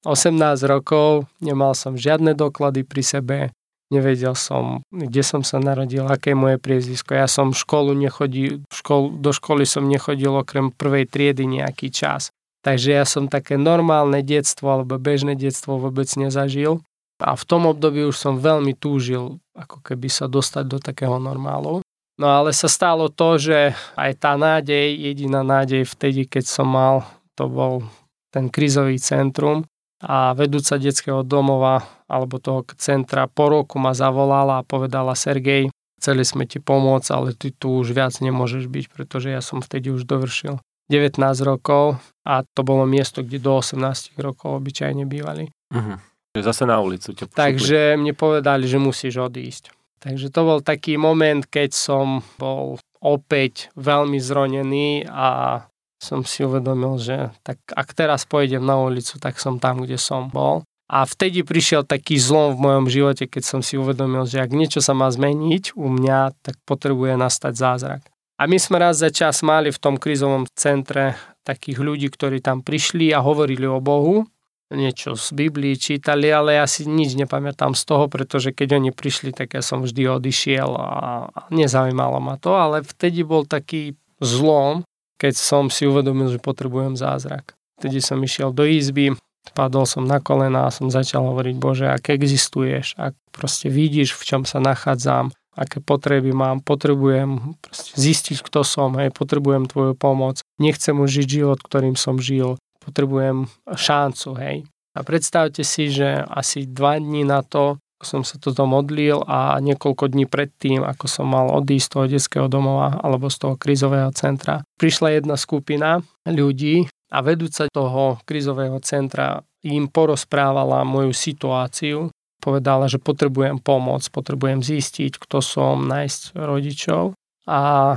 18 0.07 0.39
rokov, 0.69 1.27
nemal 1.43 1.75
som 1.75 1.99
žiadne 1.99 2.37
doklady 2.37 2.87
pri 2.87 3.03
sebe, 3.03 3.39
nevedel 3.91 4.39
som, 4.39 4.85
kde 4.93 5.23
som 5.27 5.43
sa 5.43 5.59
narodil, 5.59 6.07
aké 6.07 6.33
je 6.33 6.39
moje 6.39 6.59
priezvisko. 6.63 7.17
Ja 7.17 7.27
som 7.27 7.51
školu 7.51 7.97
nechodil, 7.99 8.63
škol, 8.71 9.19
do 9.19 9.35
školy 9.35 9.67
som 9.67 9.91
nechodil 9.91 10.37
okrem 10.37 10.71
prvej 10.71 11.11
triedy 11.11 11.47
nejaký 11.47 11.91
čas. 11.91 12.31
Takže 12.67 12.99
ja 12.99 13.07
som 13.07 13.31
také 13.31 13.55
normálne 13.55 14.27
detstvo 14.27 14.75
alebo 14.75 14.99
bežné 14.99 15.39
detstvo 15.39 15.79
vôbec 15.79 16.11
nezažil. 16.19 16.83
A 17.23 17.33
v 17.39 17.45
tom 17.47 17.65
období 17.65 18.03
už 18.05 18.19
som 18.19 18.43
veľmi 18.43 18.75
túžil 18.77 19.39
ako 19.57 19.81
keby 19.81 20.11
sa 20.11 20.27
dostať 20.29 20.65
do 20.67 20.79
takého 20.83 21.17
normálu. 21.17 21.86
No 22.17 22.33
ale 22.33 22.57
sa 22.57 22.69
stalo 22.69 23.13
to, 23.13 23.37
že 23.37 23.77
aj 23.97 24.13
tá 24.17 24.41
nádej, 24.41 24.89
jediná 24.97 25.45
nádej 25.45 25.85
vtedy, 25.85 26.25
keď 26.25 26.45
som 26.49 26.69
mal, 26.73 27.05
to 27.37 27.45
bol 27.49 27.85
ten 28.33 28.49
krizový 28.49 28.97
centrum, 28.97 29.69
a 30.03 30.37
vedúca 30.37 30.77
detského 30.77 31.25
domova 31.25 31.81
alebo 32.05 32.37
toho 32.37 32.69
centra 32.77 33.25
po 33.27 33.49
roku 33.49 33.81
ma 33.81 33.97
zavolala 33.97 34.61
a 34.61 34.67
povedala 34.67 35.17
Sergej, 35.17 35.73
chceli 35.97 36.23
sme 36.23 36.45
ti 36.45 36.61
pomôcť, 36.61 37.09
ale 37.11 37.33
ty 37.33 37.49
tu 37.51 37.81
už 37.81 37.97
viac 37.97 38.13
nemôžeš 38.21 38.69
byť, 38.69 38.85
pretože 38.93 39.33
ja 39.33 39.41
som 39.41 39.65
vtedy 39.65 39.89
už 39.89 40.05
dovršil 40.05 40.61
19 40.93 41.19
rokov 41.43 41.99
a 42.23 42.45
to 42.45 42.61
bolo 42.63 42.85
miesto, 42.85 43.25
kde 43.25 43.41
do 43.41 43.59
18 43.59 44.15
rokov 44.21 44.61
obyčajne 44.61 45.09
bývali. 45.09 45.51
Uh-huh. 45.73 45.99
Zase 46.37 46.69
na 46.69 46.77
ulicu. 46.79 47.17
Takže 47.17 47.97
mne 47.97 48.13
povedali, 48.13 48.69
že 48.69 48.77
musíš 48.77 49.17
odísť. 49.19 49.73
Takže 50.01 50.29
to 50.29 50.41
bol 50.45 50.61
taký 50.61 51.01
moment, 51.01 51.43
keď 51.49 51.73
som 51.73 52.21
bol 52.37 52.77
opäť 53.01 53.73
veľmi 53.79 54.21
zronený 54.21 55.09
a 55.09 55.63
som 55.97 56.23
si 56.23 56.45
uvedomil, 56.45 57.01
že 57.01 57.33
tak 57.41 57.59
ak 57.73 57.97
teraz 57.97 58.29
pôjdem 58.29 58.61
na 58.61 58.77
ulicu, 58.77 59.17
tak 59.17 59.41
som 59.41 59.57
tam, 59.57 59.83
kde 59.83 59.97
som 59.97 60.29
bol. 60.29 60.63
A 60.87 61.03
vtedy 61.03 61.43
prišiel 61.43 61.83
taký 61.83 62.15
zlom 62.15 62.55
v 62.55 62.63
mojom 62.63 62.87
živote, 62.87 63.25
keď 63.27 63.43
som 63.43 63.61
si 63.65 63.75
uvedomil, 63.75 64.23
že 64.29 64.39
ak 64.39 64.55
niečo 64.55 64.79
sa 64.79 64.95
má 64.95 65.11
zmeniť 65.11 65.75
u 65.75 65.91
mňa, 65.91 66.39
tak 66.47 66.55
potrebuje 66.63 67.19
nastať 67.19 67.53
zázrak. 67.59 68.03
A 68.37 68.47
my 68.47 68.61
sme 68.61 68.79
raz 68.79 69.01
za 69.01 69.11
čas 69.11 69.41
mali 69.43 69.73
v 69.73 69.81
tom 69.81 69.97
krizovom 69.97 70.47
centre 70.55 71.17
takých 71.43 71.81
ľudí, 71.81 72.07
ktorí 72.13 72.39
tam 72.45 72.63
prišli 72.63 73.11
a 73.11 73.25
hovorili 73.25 73.67
o 73.67 73.83
Bohu, 73.83 74.29
niečo 74.75 75.15
z 75.15 75.27
Biblii 75.31 75.79
čítali, 75.79 76.27
ale 76.27 76.59
ja 76.59 76.67
si 76.67 76.87
nič 76.87 77.15
nepamätám 77.15 77.79
z 77.79 77.83
toho, 77.87 78.11
pretože 78.11 78.51
keď 78.51 78.83
oni 78.83 78.91
prišli, 78.91 79.31
tak 79.31 79.55
ja 79.55 79.63
som 79.63 79.87
vždy 79.87 80.11
odišiel 80.11 80.71
a 80.75 80.91
nezaujímalo 81.55 82.19
ma 82.19 82.35
to, 82.41 82.59
ale 82.59 82.83
vtedy 82.83 83.23
bol 83.23 83.47
taký 83.47 83.95
zlom, 84.19 84.83
keď 85.23 85.35
som 85.39 85.71
si 85.71 85.87
uvedomil, 85.87 86.35
že 86.35 86.43
potrebujem 86.43 86.99
zázrak. 86.99 87.55
Vtedy 87.79 88.03
som 88.03 88.19
išiel 88.25 88.51
do 88.51 88.67
izby, 88.67 89.15
padol 89.55 89.87
som 89.87 90.03
na 90.03 90.19
kolena 90.19 90.67
a 90.67 90.75
som 90.75 90.91
začal 90.91 91.23
hovoriť, 91.23 91.55
Bože, 91.61 91.87
ak 91.87 92.11
existuješ, 92.11 92.99
ak 92.99 93.15
proste 93.31 93.71
vidíš, 93.71 94.19
v 94.19 94.23
čom 94.27 94.43
sa 94.43 94.59
nachádzam, 94.59 95.31
aké 95.57 95.81
potreby 95.81 96.37
mám, 96.37 96.61
potrebujem 96.61 97.57
zistiť, 97.97 98.45
kto 98.45 98.61
som, 98.61 98.93
hej, 99.01 99.09
potrebujem 99.15 99.65
tvoju 99.71 99.97
pomoc, 99.97 100.45
nechcem 100.61 100.97
už 100.99 101.23
žiť 101.23 101.29
život, 101.29 101.59
ktorým 101.65 101.97
som 101.97 102.21
žil, 102.21 102.61
potrebujem 102.87 103.51
šancu, 103.67 104.31
hej. 104.39 104.57
A 104.97 105.03
predstavte 105.03 105.67
si, 105.67 105.91
že 105.91 106.23
asi 106.25 106.65
dva 106.65 106.97
dní 106.97 107.27
na 107.27 107.43
to 107.43 107.83
som 108.05 108.21
sa 108.21 108.37
toto 108.37 108.69
modlil 108.69 109.25
a 109.25 109.57
niekoľko 109.57 110.13
dní 110.13 110.29
predtým, 110.29 110.85
ako 110.85 111.09
som 111.09 111.27
mal 111.33 111.49
odísť 111.49 111.87
z 111.89 111.93
toho 111.93 112.05
detského 112.05 112.47
domova 112.49 113.01
alebo 113.01 113.33
z 113.33 113.37
toho 113.41 113.55
krizového 113.57 114.13
centra, 114.13 114.61
prišla 114.77 115.17
jedna 115.17 115.41
skupina 115.41 116.05
ľudí 116.29 116.85
a 117.09 117.19
vedúca 117.25 117.73
toho 117.73 118.21
krizového 118.29 118.77
centra 118.85 119.41
im 119.65 119.89
porozprávala 119.89 120.85
moju 120.85 121.17
situáciu, 121.17 122.13
povedala, 122.45 122.87
že 122.87 123.01
potrebujem 123.01 123.59
pomoc, 123.59 124.05
potrebujem 124.13 124.61
zistiť, 124.61 125.17
kto 125.17 125.41
som, 125.41 125.89
nájsť 125.89 126.37
rodičov 126.37 127.17
a 127.49 127.97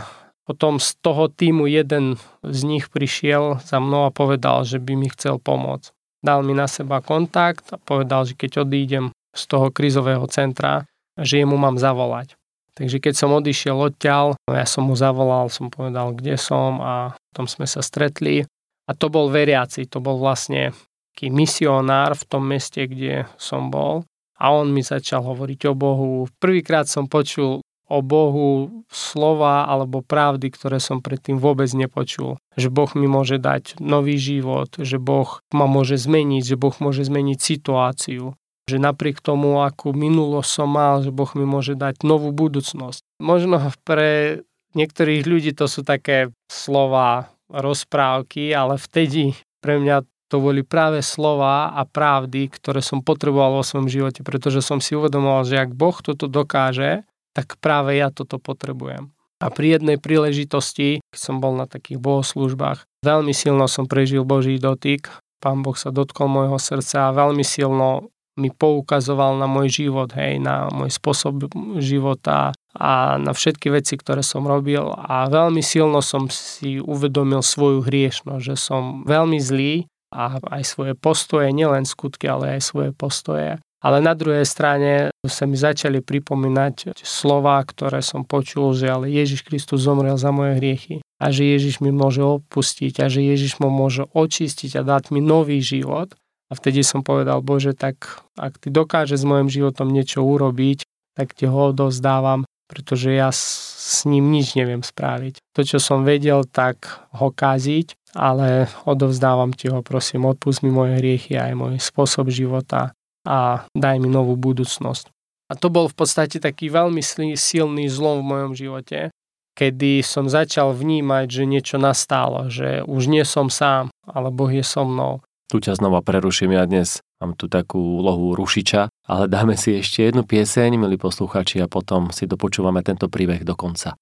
potom 0.49 0.81
z 0.81 0.97
toho 1.05 1.29
týmu 1.29 1.69
jeden 1.69 2.17
z 2.41 2.59
nich 2.65 2.89
prišiel 2.89 3.61
za 3.61 3.77
mnou 3.77 4.09
a 4.09 4.15
povedal, 4.15 4.65
že 4.65 4.81
by 4.81 4.97
mi 4.97 5.05
chcel 5.13 5.37
pomôcť. 5.37 5.93
Dal 6.25 6.41
mi 6.41 6.57
na 6.57 6.65
seba 6.65 7.05
kontakt 7.05 7.69
a 7.69 7.77
povedal, 7.77 8.25
že 8.25 8.33
keď 8.33 8.65
odídem 8.65 9.13
z 9.29 9.43
toho 9.45 9.69
krizového 9.69 10.25
centra, 10.25 10.89
že 11.13 11.45
jemu 11.45 11.53
mám 11.53 11.77
zavolať. 11.77 12.33
Takže 12.73 12.97
keď 12.97 13.13
som 13.13 13.37
odišiel 13.37 13.77
odtiaľ, 13.77 14.33
ja 14.49 14.65
som 14.65 14.89
mu 14.89 14.97
zavolal, 14.97 15.53
som 15.53 15.69
povedal, 15.69 16.17
kde 16.17 16.33
som 16.33 16.81
a 16.81 17.13
tom 17.37 17.45
sme 17.45 17.69
sa 17.69 17.85
stretli. 17.85 18.49
A 18.89 18.91
to 18.97 19.13
bol 19.13 19.29
veriaci, 19.29 19.85
to 19.85 20.01
bol 20.01 20.17
vlastne 20.17 20.73
taký 21.13 21.29
misionár 21.29 22.17
v 22.17 22.23
tom 22.25 22.49
meste, 22.49 22.89
kde 22.89 23.29
som 23.37 23.69
bol. 23.69 24.01
a 24.39 24.55
on 24.55 24.71
mi 24.71 24.79
začal 24.79 25.19
hovoriť 25.19 25.67
o 25.67 25.73
Bohu. 25.75 26.11
Prvýkrát 26.39 26.87
som 26.87 27.11
počul 27.11 27.59
o 27.89 27.99
Bohu 28.05 28.85
slova 28.87 29.65
alebo 29.65 30.05
pravdy, 30.05 30.53
ktoré 30.53 30.77
som 30.77 31.01
predtým 31.01 31.41
vôbec 31.41 31.67
nepočul. 31.73 32.37
Že 32.53 32.69
Boh 32.69 32.91
mi 32.93 33.09
môže 33.09 33.41
dať 33.41 33.81
nový 33.81 34.15
život, 34.21 34.69
že 34.77 35.01
Boh 35.01 35.41
ma 35.49 35.65
môže 35.65 35.97
zmeniť, 35.97 36.53
že 36.53 36.55
Boh 36.55 36.75
môže 36.77 37.01
zmeniť 37.01 37.37
situáciu. 37.41 38.37
Že 38.69 38.77
napriek 38.77 39.25
tomu, 39.25 39.65
akú 39.65 39.97
minulosť 39.97 40.49
som 40.61 40.69
mal, 40.69 41.01
že 41.01 41.09
Boh 41.09 41.33
mi 41.33 41.49
môže 41.49 41.73
dať 41.73 42.05
novú 42.05 42.29
budúcnosť. 42.29 43.01
Možno 43.17 43.57
pre 43.81 44.45
niektorých 44.77 45.25
ľudí 45.25 45.51
to 45.57 45.65
sú 45.65 45.81
také 45.81 46.29
slova, 46.45 47.33
rozprávky, 47.49 48.53
ale 48.53 48.77
vtedy 48.77 49.33
pre 49.57 49.81
mňa 49.81 50.05
to 50.29 50.37
boli 50.37 50.61
práve 50.61 51.01
slova 51.01 51.73
a 51.73 51.81
pravdy, 51.89 52.53
ktoré 52.53 52.85
som 52.85 53.01
potreboval 53.01 53.59
vo 53.59 53.63
svojom 53.65 53.89
živote, 53.89 54.21
pretože 54.21 54.61
som 54.61 54.77
si 54.77 54.93
uvedomoval, 54.93 55.41
že 55.49 55.57
ak 55.57 55.73
Boh 55.73 55.97
toto 56.05 56.29
dokáže, 56.29 57.01
tak 57.33 57.57
práve 57.61 57.97
ja 57.97 58.09
toto 58.09 58.41
potrebujem. 58.41 59.13
A 59.39 59.47
pri 59.47 59.79
jednej 59.79 59.95
príležitosti, 59.95 60.99
keď 61.15 61.19
som 61.19 61.39
bol 61.39 61.55
na 61.55 61.63
takých 61.63 62.03
bohoslužbách, 62.03 62.83
veľmi 63.07 63.31
silno 63.31 63.71
som 63.71 63.87
prežil 63.87 64.27
Boží 64.27 64.59
dotyk. 64.59 65.07
Pán 65.39 65.63
Boh 65.63 65.79
sa 65.79 65.95
dotkol 65.95 66.27
môjho 66.27 66.59
srdca 66.59 67.07
a 67.07 67.15
veľmi 67.15 67.47
silno 67.47 68.11
mi 68.39 68.51
poukazoval 68.51 69.35
na 69.35 69.47
môj 69.47 69.83
život, 69.83 70.11
hej, 70.15 70.39
na 70.39 70.71
môj 70.71 70.95
spôsob 70.95 71.51
života 71.83 72.55
a 72.71 73.19
na 73.19 73.35
všetky 73.35 73.67
veci, 73.67 73.99
ktoré 73.99 74.23
som 74.23 74.47
robil 74.47 74.87
a 74.95 75.27
veľmi 75.27 75.59
silno 75.59 75.99
som 75.99 76.31
si 76.31 76.79
uvedomil 76.79 77.43
svoju 77.43 77.83
hriešnosť, 77.83 78.43
že 78.43 78.55
som 78.55 79.03
veľmi 79.03 79.39
zlý 79.43 79.87
a 80.15 80.39
aj 80.39 80.63
svoje 80.65 80.93
postoje, 80.95 81.51
nielen 81.51 81.83
skutky, 81.83 82.25
ale 82.31 82.57
aj 82.57 82.61
svoje 82.63 82.91
postoje. 82.95 83.59
Ale 83.79 84.03
na 84.03 84.11
druhej 84.11 84.43
strane 84.43 85.15
sa 85.23 85.47
mi 85.47 85.55
začali 85.55 86.03
pripomínať 86.03 86.99
slova, 86.99 87.63
ktoré 87.63 88.03
som 88.03 88.27
počul, 88.27 88.75
že 88.75 88.91
ale 88.91 89.07
Ježiš 89.07 89.47
Kristus 89.47 89.87
zomrel 89.87 90.19
za 90.19 90.35
moje 90.35 90.59
hriechy 90.59 90.95
a 91.19 91.31
že 91.31 91.47
Ježiš 91.47 91.79
mi 91.79 91.95
môže 91.95 92.19
opustiť 92.19 92.99
a 92.99 93.07
že 93.07 93.23
Ježiš 93.23 93.63
mu 93.63 93.71
môže 93.71 94.03
očistiť 94.11 94.79
a 94.79 94.81
dať 94.83 95.15
mi 95.15 95.23
nový 95.23 95.63
život. 95.63 96.11
A 96.49 96.57
vtedy 96.57 96.83
som 96.83 97.05
povedal, 97.05 97.39
Bože, 97.45 97.71
tak 97.77 98.25
ak 98.35 98.59
ty 98.59 98.67
dokáže 98.73 99.15
s 99.15 99.23
mojim 99.23 99.47
životom 99.47 99.87
niečo 99.93 100.25
urobiť, 100.25 100.83
tak 101.15 101.37
ti 101.37 101.45
ho 101.45 101.71
dozdávam, 101.71 102.43
pretože 102.67 103.13
ja 103.13 103.29
s 103.31 104.03
ním 104.03 104.33
nič 104.33 104.57
neviem 104.57 104.81
spraviť. 104.81 105.39
To, 105.55 105.61
čo 105.61 105.77
som 105.77 106.03
vedel, 106.03 106.43
tak 106.43 106.89
ho 107.15 107.31
kaziť 107.31 107.95
ale 108.17 108.65
odovzdávam 108.89 109.53
ti 109.53 109.69
ho, 109.69 109.85
prosím, 109.85 110.25
odpust 110.25 110.65
mi 110.65 110.73
moje 110.73 110.97
hriechy 110.97 111.37
aj 111.37 111.53
môj 111.53 111.73
spôsob 111.77 112.33
života 112.33 112.97
a 113.27 113.67
daj 113.75 113.99
mi 113.99 114.09
novú 114.11 114.35
budúcnosť. 114.39 115.11
A 115.49 115.57
to 115.57 115.73
bol 115.73 115.89
v 115.89 115.97
podstate 115.97 116.37
taký 116.37 116.69
veľmi 116.69 117.01
silný 117.35 117.89
zlom 117.89 118.21
v 118.21 118.29
mojom 118.29 118.53
živote, 118.53 119.09
kedy 119.57 120.05
som 120.05 120.29
začal 120.29 120.77
vnímať, 120.77 121.25
že 121.27 121.43
niečo 121.49 121.81
nastalo, 121.81 122.53
že 122.53 122.85
už 122.85 123.09
nie 123.09 123.25
som 123.25 123.49
sám, 123.49 123.89
ale 124.05 124.29
Boh 124.29 124.53
je 124.53 124.63
so 124.63 124.85
mnou. 124.85 125.25
Tu 125.49 125.57
ťa 125.57 125.81
znova 125.81 126.05
preruším, 126.05 126.53
ja 126.53 126.69
dnes 126.69 127.01
mám 127.17 127.33
tu 127.33 127.49
takú 127.49 127.97
úlohu 127.99 128.37
rušiča, 128.37 129.09
ale 129.09 129.25
dáme 129.25 129.57
si 129.57 129.81
ešte 129.81 130.05
jednu 130.05 130.21
pieseň, 130.21 130.77
milí 130.77 131.01
posluchači, 131.01 131.57
a 131.59 131.67
potom 131.67 132.13
si 132.13 132.29
dopočúvame 132.29 132.85
tento 132.85 133.09
príbeh 133.09 133.41
do 133.41 133.57
konca. 133.57 133.97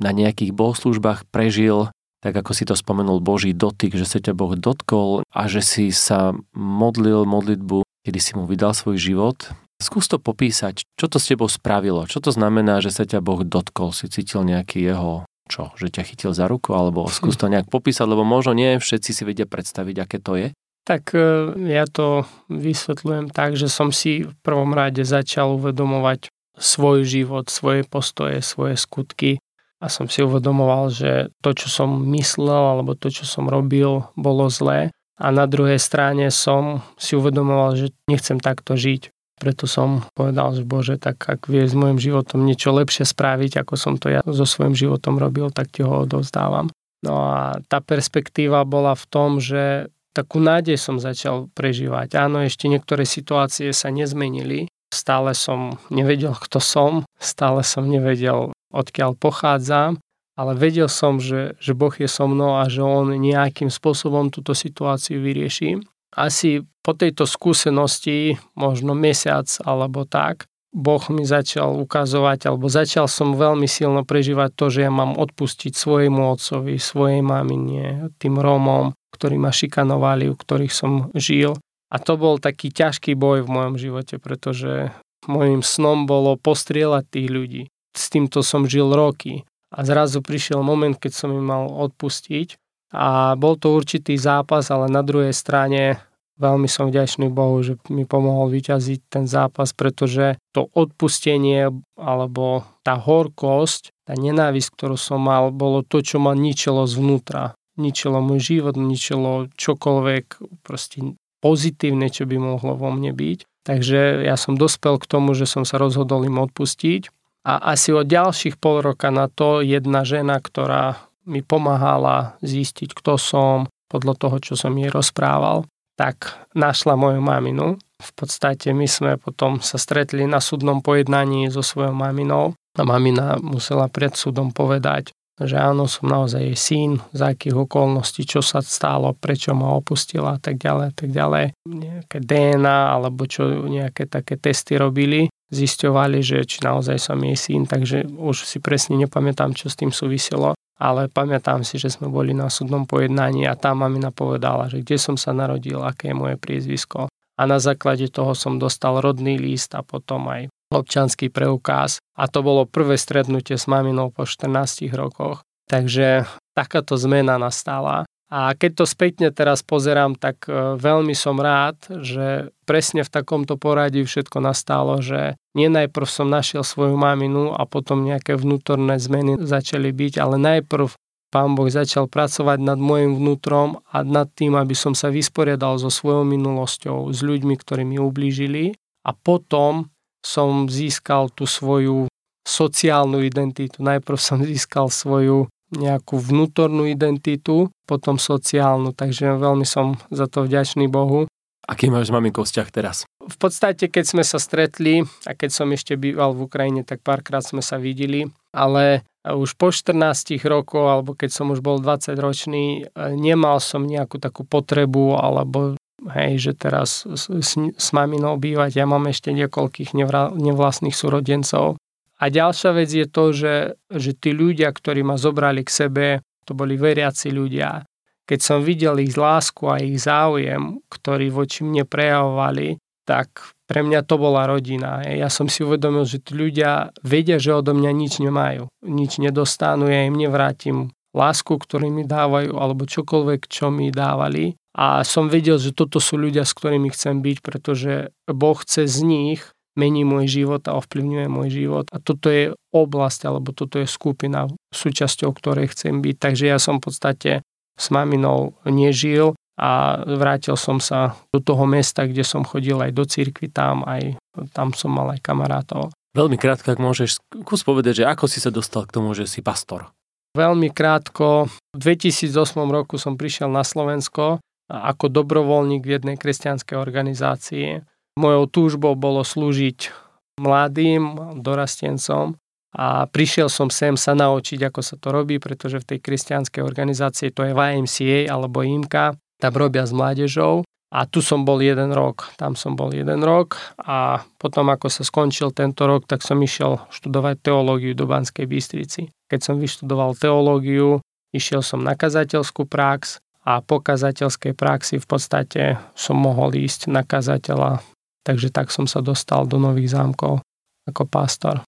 na 0.00 0.10
nejakých 0.12 0.52
bohoslužbách 0.52 1.28
prežil, 1.28 1.92
tak 2.24 2.34
ako 2.42 2.52
si 2.56 2.64
to 2.66 2.74
spomenul, 2.74 3.22
Boží 3.22 3.54
dotyk, 3.54 3.94
že 3.94 4.08
sa 4.08 4.18
ťa 4.18 4.32
Boh 4.34 4.58
dotkol 4.58 5.22
a 5.30 5.42
že 5.46 5.62
si 5.62 5.94
sa 5.94 6.34
modlil 6.56 7.22
modlitbu, 7.28 7.86
kedy 8.02 8.18
si 8.18 8.32
mu 8.34 8.48
vydal 8.48 8.74
svoj 8.74 8.98
život. 8.98 9.38
Skús 9.76 10.08
to 10.08 10.16
popísať, 10.16 10.88
čo 10.96 11.06
to 11.06 11.20
s 11.20 11.28
tebou 11.28 11.52
spravilo, 11.52 12.08
čo 12.08 12.24
to 12.24 12.32
znamená, 12.32 12.80
že 12.80 12.90
sa 12.90 13.04
ťa 13.04 13.20
Boh 13.20 13.44
dotkol, 13.44 13.92
si 13.92 14.08
cítil 14.08 14.42
nejaký 14.42 14.80
jeho 14.80 15.28
čo, 15.46 15.70
že 15.78 15.94
ťa 15.94 16.02
chytil 16.02 16.32
za 16.34 16.50
ruku, 16.50 16.74
alebo 16.74 17.06
skús 17.14 17.38
to 17.38 17.46
nejak 17.46 17.70
popísať, 17.70 18.06
lebo 18.06 18.26
možno 18.26 18.52
nie 18.52 18.82
všetci 18.82 19.10
si 19.14 19.22
vedia 19.22 19.46
predstaviť, 19.46 19.96
aké 20.02 20.18
to 20.18 20.34
je. 20.34 20.48
Tak 20.86 21.14
e, 21.14 21.54
ja 21.66 21.86
to 21.86 22.26
vysvetľujem 22.46 23.34
tak, 23.34 23.58
že 23.58 23.66
som 23.66 23.90
si 23.90 24.26
v 24.26 24.34
prvom 24.42 24.70
rade 24.70 25.02
začal 25.02 25.58
uvedomovať 25.58 26.30
svoj 26.56 27.02
život, 27.06 27.50
svoje 27.50 27.82
postoje, 27.82 28.38
svoje 28.40 28.78
skutky 28.78 29.42
a 29.80 29.86
som 29.92 30.08
si 30.08 30.24
uvedomoval, 30.24 30.88
že 30.88 31.28
to, 31.44 31.52
čo 31.52 31.68
som 31.68 31.90
myslel 32.16 32.76
alebo 32.76 32.96
to, 32.96 33.12
čo 33.12 33.28
som 33.28 33.46
robil, 33.46 34.08
bolo 34.16 34.48
zlé. 34.48 34.94
A 35.16 35.32
na 35.32 35.48
druhej 35.48 35.80
strane 35.80 36.28
som 36.28 36.84
si 37.00 37.16
uvedomoval, 37.16 37.76
že 37.76 37.86
nechcem 38.08 38.36
takto 38.36 38.76
žiť. 38.76 39.12
Preto 39.36 39.68
som 39.68 40.00
povedal, 40.16 40.56
že 40.56 40.64
Bože, 40.64 40.96
tak 40.96 41.20
ak 41.28 41.52
vie 41.52 41.68
s 41.68 41.76
môjim 41.76 42.00
životom 42.00 42.48
niečo 42.48 42.72
lepšie 42.72 43.04
spraviť, 43.04 43.60
ako 43.60 43.74
som 43.76 44.00
to 44.00 44.08
ja 44.08 44.24
so 44.24 44.48
svojím 44.48 44.72
životom 44.72 45.20
robil, 45.20 45.52
tak 45.52 45.68
ti 45.72 45.84
ho 45.84 46.08
odovzdávam. 46.08 46.72
No 47.04 47.28
a 47.28 47.60
tá 47.68 47.84
perspektíva 47.84 48.64
bola 48.64 48.96
v 48.96 49.04
tom, 49.12 49.36
že 49.36 49.92
takú 50.16 50.40
nádej 50.40 50.80
som 50.80 50.96
začal 50.96 51.52
prežívať. 51.52 52.16
Áno, 52.16 52.40
ešte 52.40 52.72
niektoré 52.72 53.04
situácie 53.04 53.76
sa 53.76 53.92
nezmenili. 53.92 54.72
Stále 54.88 55.36
som 55.36 55.76
nevedel, 55.92 56.32
kto 56.32 56.56
som, 56.56 57.04
stále 57.20 57.60
som 57.60 57.84
nevedel, 57.84 58.55
odkiaľ 58.76 59.16
pochádzam, 59.16 59.96
ale 60.36 60.52
vedel 60.52 60.92
som, 60.92 61.16
že, 61.16 61.56
že 61.56 61.72
Boh 61.72 61.92
je 61.96 62.04
so 62.04 62.28
mnou 62.28 62.60
a 62.60 62.68
že 62.68 62.84
On 62.84 63.08
nejakým 63.08 63.72
spôsobom 63.72 64.28
túto 64.28 64.52
situáciu 64.52 65.24
vyrieši. 65.24 65.80
Asi 66.12 66.60
po 66.84 66.92
tejto 66.92 67.24
skúsenosti, 67.24 68.36
možno 68.52 68.92
mesiac 68.92 69.48
alebo 69.64 70.04
tak, 70.04 70.44
Boh 70.76 71.00
mi 71.08 71.24
začal 71.24 71.72
ukazovať, 71.80 72.52
alebo 72.52 72.68
začal 72.68 73.08
som 73.08 73.32
veľmi 73.32 73.64
silno 73.64 74.04
prežívať 74.04 74.52
to, 74.52 74.68
že 74.68 74.84
ja 74.84 74.92
mám 74.92 75.16
odpustiť 75.16 75.72
svojemu 75.72 76.20
otcovi, 76.36 76.76
svojej 76.76 77.24
mamine, 77.24 78.12
tým 78.20 78.36
Rómom, 78.36 78.92
ktorí 79.16 79.40
ma 79.40 79.56
šikanovali, 79.56 80.28
u 80.28 80.36
ktorých 80.36 80.74
som 80.76 81.08
žil. 81.16 81.56
A 81.88 81.96
to 81.96 82.20
bol 82.20 82.36
taký 82.36 82.68
ťažký 82.68 83.16
boj 83.16 83.48
v 83.48 83.52
mojom 83.56 83.74
živote, 83.80 84.20
pretože 84.20 84.92
môjim 85.24 85.64
snom 85.64 86.04
bolo 86.04 86.36
postrieľať 86.36 87.04
tých 87.08 87.28
ľudí. 87.32 87.62
S 87.96 88.12
týmto 88.12 88.44
som 88.44 88.68
žil 88.68 88.92
roky. 88.92 89.42
A 89.72 89.82
zrazu 89.82 90.22
prišiel 90.22 90.62
moment, 90.62 90.94
keď 90.94 91.12
som 91.16 91.32
im 91.32 91.42
mal 91.42 91.66
odpustiť. 91.66 92.54
A 92.94 93.34
bol 93.34 93.58
to 93.58 93.74
určitý 93.74 94.14
zápas, 94.14 94.70
ale 94.70 94.86
na 94.86 95.02
druhej 95.02 95.34
strane 95.34 95.98
veľmi 96.38 96.68
som 96.70 96.92
vďačný 96.92 97.32
Bohu, 97.32 97.58
že 97.64 97.80
mi 97.90 98.06
pomohol 98.06 98.52
vyťaziť 98.52 99.00
ten 99.08 99.24
zápas, 99.26 99.72
pretože 99.72 100.36
to 100.52 100.68
odpustenie 100.70 101.72
alebo 101.96 102.62
tá 102.86 103.00
horkosť, 103.00 103.90
tá 104.06 104.14
nenávisť, 104.14 104.68
ktorú 104.76 104.94
som 105.00 105.24
mal, 105.24 105.50
bolo 105.50 105.82
to, 105.82 106.04
čo 106.04 106.20
ma 106.22 106.36
ničilo 106.36 106.86
zvnútra 106.86 107.56
ničilo 107.76 108.18
môj 108.24 108.40
život, 108.40 108.74
ničilo 108.74 109.52
čokoľvek 109.54 110.24
proste 110.64 111.16
pozitívne, 111.44 112.08
čo 112.08 112.24
by 112.24 112.36
mohlo 112.40 112.74
vo 112.74 112.88
mne 112.90 113.12
byť. 113.12 113.38
Takže 113.68 114.24
ja 114.24 114.34
som 114.40 114.56
dospel 114.56 114.96
k 114.98 115.06
tomu, 115.06 115.36
že 115.36 115.44
som 115.44 115.68
sa 115.68 115.76
rozhodol 115.76 116.24
im 116.24 116.40
odpustiť. 116.40 117.12
A 117.46 117.78
asi 117.78 117.94
od 117.94 118.10
ďalších 118.10 118.58
pol 118.58 118.82
roka 118.82 119.14
na 119.14 119.30
to 119.30 119.62
jedna 119.62 120.02
žena, 120.02 120.42
ktorá 120.42 120.98
mi 121.30 121.46
pomáhala 121.46 122.34
zistiť, 122.42 122.90
kto 122.90 123.14
som, 123.14 123.70
podľa 123.86 124.14
toho, 124.18 124.36
čo 124.42 124.54
som 124.58 124.74
jej 124.74 124.90
rozprával, 124.90 125.62
tak 125.94 126.34
našla 126.58 126.98
moju 126.98 127.22
maminu. 127.22 127.78
V 128.02 128.10
podstate 128.18 128.74
my 128.74 128.84
sme 128.90 129.14
potom 129.16 129.62
sa 129.62 129.78
stretli 129.78 130.26
na 130.26 130.42
súdnom 130.42 130.82
pojednaní 130.82 131.48
so 131.48 131.62
svojou 131.62 131.94
maminou 131.94 132.58
a 132.76 132.82
mamina 132.82 133.40
musela 133.40 133.88
pred 133.88 134.12
súdom 134.12 134.52
povedať, 134.52 135.14
že 135.36 135.60
áno, 135.60 135.84
som 135.84 136.08
naozaj 136.08 136.40
jej 136.40 136.56
syn, 136.56 136.90
za 137.12 137.36
akých 137.36 137.68
okolností, 137.68 138.24
čo 138.24 138.40
sa 138.40 138.64
stalo, 138.64 139.12
prečo 139.12 139.52
ma 139.52 139.76
opustila 139.76 140.36
a 140.36 140.40
tak 140.40 140.56
ďalej, 140.56 140.96
tak 140.96 141.12
ďalej. 141.12 141.52
Nejaké 141.68 142.24
DNA 142.24 142.96
alebo 142.96 143.28
čo 143.28 143.68
nejaké 143.68 144.08
také 144.08 144.40
testy 144.40 144.80
robili, 144.80 145.28
zisťovali, 145.52 146.24
že 146.24 146.48
či 146.48 146.64
naozaj 146.64 146.96
som 146.96 147.20
jej 147.20 147.36
syn, 147.36 147.68
takže 147.68 148.08
už 148.08 148.48
si 148.48 148.58
presne 148.64 148.96
nepamätám, 148.96 149.52
čo 149.52 149.68
s 149.68 149.76
tým 149.76 149.92
súviselo. 149.92 150.56
ale 150.76 151.08
pamätám 151.08 151.64
si, 151.64 151.80
že 151.80 151.88
sme 151.88 152.12
boli 152.12 152.36
na 152.36 152.52
súdnom 152.52 152.84
pojednaní 152.84 153.48
a 153.48 153.56
tá 153.56 153.72
mamina 153.72 154.12
povedala, 154.12 154.68
že 154.68 154.84
kde 154.84 155.00
som 155.00 155.16
sa 155.16 155.32
narodil, 155.32 155.80
aké 155.80 156.12
je 156.12 156.16
moje 156.16 156.36
priezvisko. 156.36 157.08
A 157.36 157.42
na 157.44 157.60
základe 157.60 158.08
toho 158.12 158.32
som 158.32 158.60
dostal 158.60 159.00
rodný 159.00 159.36
list 159.36 159.72
a 159.76 159.80
potom 159.84 160.28
aj 160.28 160.48
občanský 160.80 161.32
preukaz. 161.32 161.98
A 162.16 162.28
to 162.28 162.44
bolo 162.44 162.68
prvé 162.68 163.00
stretnutie 163.00 163.56
s 163.56 163.68
maminou 163.68 164.12
po 164.12 164.28
14 164.28 164.86
rokoch. 164.92 165.42
Takže 165.66 166.28
takáto 166.54 166.94
zmena 166.94 167.36
nastala. 167.36 168.06
A 168.26 168.58
keď 168.58 168.82
to 168.82 168.84
spätne 168.90 169.30
teraz 169.30 169.62
pozerám, 169.62 170.18
tak 170.18 170.50
e, 170.50 170.74
veľmi 170.74 171.14
som 171.14 171.38
rád, 171.38 171.78
že 172.02 172.50
presne 172.66 173.06
v 173.06 173.12
takomto 173.12 173.54
poradí 173.54 174.02
všetko 174.02 174.42
nastalo, 174.42 174.98
že 174.98 175.38
nie 175.54 175.70
najprv 175.70 176.06
som 176.10 176.26
našiel 176.26 176.66
svoju 176.66 176.98
maminu 176.98 177.54
a 177.54 177.62
potom 177.70 178.02
nejaké 178.02 178.34
vnútorné 178.34 178.98
zmeny 178.98 179.38
začali 179.38 179.94
byť, 179.94 180.18
ale 180.18 180.42
najprv 180.42 180.90
pán 181.30 181.54
Boh 181.54 181.70
začal 181.70 182.10
pracovať 182.10 182.58
nad 182.66 182.78
môjim 182.82 183.14
vnútrom 183.14 183.78
a 183.94 184.02
nad 184.02 184.26
tým, 184.34 184.58
aby 184.58 184.74
som 184.74 184.98
sa 184.98 185.06
vysporiadal 185.06 185.78
so 185.78 185.90
svojou 185.90 186.26
minulosťou, 186.26 187.06
s 187.14 187.22
ľuďmi, 187.22 187.54
ktorí 187.62 187.86
mi 187.86 188.02
ublížili 188.02 188.74
a 189.06 189.14
potom 189.14 189.86
som 190.26 190.66
získal 190.66 191.30
tú 191.30 191.46
svoju 191.46 192.10
sociálnu 192.42 193.22
identitu. 193.22 193.78
Najprv 193.78 194.18
som 194.18 194.42
získal 194.42 194.90
svoju 194.90 195.46
nejakú 195.70 196.18
vnútornú 196.18 196.86
identitu, 196.86 197.70
potom 197.86 198.18
sociálnu, 198.18 198.94
takže 198.94 199.38
veľmi 199.38 199.66
som 199.66 199.98
za 200.10 200.26
to 200.26 200.46
vďačný 200.46 200.90
Bohu. 200.90 201.26
Aký 201.66 201.90
máš 201.90 202.10
s 202.10 202.14
maminkou 202.14 202.46
vzťah 202.46 202.68
teraz? 202.70 203.02
V 203.26 203.36
podstate, 203.42 203.90
keď 203.90 204.04
sme 204.06 204.22
sa 204.22 204.38
stretli 204.38 205.02
a 205.26 205.34
keď 205.34 205.50
som 205.50 205.66
ešte 205.74 205.98
býval 205.98 206.30
v 206.38 206.46
Ukrajine, 206.46 206.86
tak 206.86 207.02
párkrát 207.02 207.42
sme 207.42 207.58
sa 207.58 207.74
videli, 207.82 208.30
ale 208.54 209.02
už 209.26 209.58
po 209.58 209.74
14 209.74 210.38
rokov, 210.46 210.86
alebo 210.86 211.18
keď 211.18 211.34
som 211.34 211.50
už 211.50 211.58
bol 211.58 211.82
20 211.82 212.14
ročný, 212.22 212.86
nemal 213.18 213.58
som 213.58 213.82
nejakú 213.82 214.22
takú 214.22 214.46
potrebu, 214.46 215.18
alebo 215.18 215.74
hej, 216.12 216.32
že 216.40 216.52
teraz 216.52 217.08
s, 217.08 217.28
s, 217.28 217.56
s 217.56 217.88
maminou 217.96 218.36
bývať. 218.36 218.76
Ja 218.76 218.86
mám 218.88 219.08
ešte 219.08 219.32
niekoľkých 219.32 219.96
nevra, 219.96 220.32
nevlastných 220.34 220.94
súrodencov, 220.94 221.80
a 222.16 222.32
ďalšia 222.32 222.70
vec 222.72 222.88
je 222.88 223.06
to, 223.06 223.24
že, 223.36 223.54
že 223.92 224.16
tí 224.16 224.32
ľudia, 224.32 224.72
ktorí 224.72 225.04
ma 225.04 225.20
zobrali 225.20 225.60
k 225.60 225.70
sebe, 225.70 226.06
to 226.48 226.56
boli 226.56 226.80
veriaci 226.80 227.28
ľudia. 227.28 227.84
Keď 228.26 228.40
som 228.40 228.64
videl 228.64 228.98
ich 229.04 229.14
lásku 229.14 229.68
a 229.68 229.78
ich 229.78 230.00
záujem, 230.00 230.80
ktorý 230.88 231.28
voči 231.30 231.62
mne 231.62 231.84
prejavovali, 231.84 232.80
tak 233.06 233.54
pre 233.70 233.86
mňa 233.86 234.02
to 234.02 234.18
bola 234.18 234.50
rodina. 234.50 235.04
Ja 235.04 235.30
som 235.30 235.46
si 235.46 235.62
uvedomil, 235.62 236.08
že 236.08 236.18
tí 236.18 236.34
ľudia 236.34 236.90
vedia, 237.06 237.38
že 237.38 237.54
odo 237.54 237.76
mňa 237.76 237.92
nič 237.94 238.18
nemajú. 238.18 238.66
Nič 238.82 239.22
nedostanú, 239.22 239.86
ja 239.86 240.08
im 240.08 240.16
nevrátim 240.18 240.90
lásku, 241.14 241.54
ktorú 241.54 241.86
mi 241.92 242.02
dávajú, 242.02 242.58
alebo 242.58 242.88
čokoľvek, 242.88 243.46
čo 243.46 243.70
mi 243.70 243.94
dávali. 243.94 244.58
A 244.76 245.08
som 245.08 245.32
vedel, 245.32 245.56
že 245.56 245.72
toto 245.72 245.96
sú 246.04 246.20
ľudia, 246.20 246.44
s 246.44 246.52
ktorými 246.52 246.92
chcem 246.92 247.24
byť, 247.24 247.36
pretože 247.40 248.12
Boh 248.28 248.58
chce 248.60 248.84
z 248.84 248.98
nich 249.08 249.40
mení 249.72 250.04
môj 250.04 250.28
život 250.28 250.60
a 250.68 250.76
ovplyvňuje 250.76 251.26
môj 251.32 251.48
život. 251.48 251.86
A 251.92 252.00
toto 252.00 252.28
je 252.28 252.52
oblasť, 252.76 253.28
alebo 253.28 253.56
toto 253.56 253.80
je 253.80 253.88
skupina, 253.88 254.52
súčasťou 254.76 255.32
ktorej 255.32 255.72
chcem 255.72 256.04
byť. 256.04 256.16
Takže 256.20 256.44
ja 256.44 256.60
som 256.60 256.76
v 256.80 256.92
podstate 256.92 257.30
s 257.76 257.86
maminou 257.88 258.56
nežil 258.68 259.32
a 259.56 260.00
vrátil 260.04 260.56
som 260.60 260.76
sa 260.80 261.16
do 261.32 261.40
toho 261.40 261.64
mesta, 261.64 262.04
kde 262.04 262.24
som 262.24 262.44
chodil 262.44 262.76
aj 262.76 262.92
do 262.92 263.04
cirkvi 263.08 263.48
tam, 263.48 263.84
aj 263.88 264.20
tam 264.52 264.76
som 264.76 264.92
mal 264.92 265.12
aj 265.16 265.24
kamarátov. 265.24 265.92
Veľmi 266.16 266.40
krátko, 266.40 266.72
ak 266.72 266.80
môžeš 266.80 267.20
kus 267.44 267.64
povedať, 267.64 268.04
že 268.04 268.08
ako 268.08 268.24
si 268.28 268.40
sa 268.40 268.48
dostal 268.48 268.88
k 268.88 268.96
tomu, 268.96 269.12
že 269.12 269.28
si 269.28 269.44
pastor? 269.44 269.92
Veľmi 270.36 270.68
krátko. 270.68 271.48
V 271.72 271.80
2008 271.80 272.32
roku 272.68 273.00
som 273.00 273.16
prišiel 273.16 273.48
na 273.48 273.64
Slovensko 273.64 274.40
ako 274.66 275.10
dobrovoľník 275.10 275.82
v 275.86 275.94
jednej 276.00 276.16
kresťanskej 276.18 276.76
organizácii 276.76 277.86
Mojou 278.16 278.48
túžbou 278.48 278.96
bolo 278.96 279.20
slúžiť 279.20 279.92
mladým 280.40 281.36
dorastencom 281.44 282.40
a 282.72 283.04
prišiel 283.08 283.52
som 283.52 283.68
sem 283.68 283.92
sa 283.92 284.16
naučiť, 284.16 284.72
ako 284.72 284.80
sa 284.80 284.96
to 284.96 285.12
robí, 285.12 285.36
pretože 285.36 285.84
v 285.84 285.88
tej 285.96 285.98
kresťanskej 286.00 286.64
organizácii 286.64 287.28
to 287.32 287.44
je 287.44 287.52
YMCA 287.52 288.32
alebo 288.32 288.64
IMKA, 288.64 289.20
tam 289.36 289.52
robia 289.52 289.84
s 289.84 289.92
mládežou 289.92 290.64
a 290.88 291.04
tu 291.04 291.20
som 291.20 291.44
bol 291.44 291.60
jeden 291.60 291.92
rok, 291.92 292.32
tam 292.40 292.56
som 292.56 292.72
bol 292.72 292.88
jeden 292.88 293.20
rok 293.20 293.60
a 293.84 294.24
potom 294.40 294.72
ako 294.72 294.88
sa 294.88 295.04
skončil 295.04 295.52
tento 295.52 295.84
rok, 295.84 296.08
tak 296.08 296.24
som 296.24 296.40
išiel 296.40 296.88
študovať 296.88 297.44
teológiu 297.44 297.92
do 297.92 298.08
Banskej 298.08 298.48
Bystrici. 298.48 299.12
Keď 299.28 299.40
som 299.44 299.60
vyštudoval 299.60 300.16
teológiu, 300.16 301.04
išiel 301.36 301.60
som 301.60 301.84
na 301.84 301.92
kazateľskú 301.92 302.64
prax 302.64 303.20
a 303.46 303.62
po 303.62 303.78
kazateľskej 303.78 304.58
praxi 304.58 304.98
v 304.98 305.06
podstate 305.06 305.62
som 305.94 306.18
mohol 306.18 306.58
ísť 306.58 306.90
na 306.90 307.06
kazateľa 307.06 307.80
Takže 308.26 308.50
tak 308.50 308.74
som 308.74 308.90
sa 308.90 308.98
dostal 308.98 309.46
do 309.46 309.62
Nových 309.62 309.94
zámkov 309.94 310.42
ako 310.90 311.02
pastor. 311.06 311.62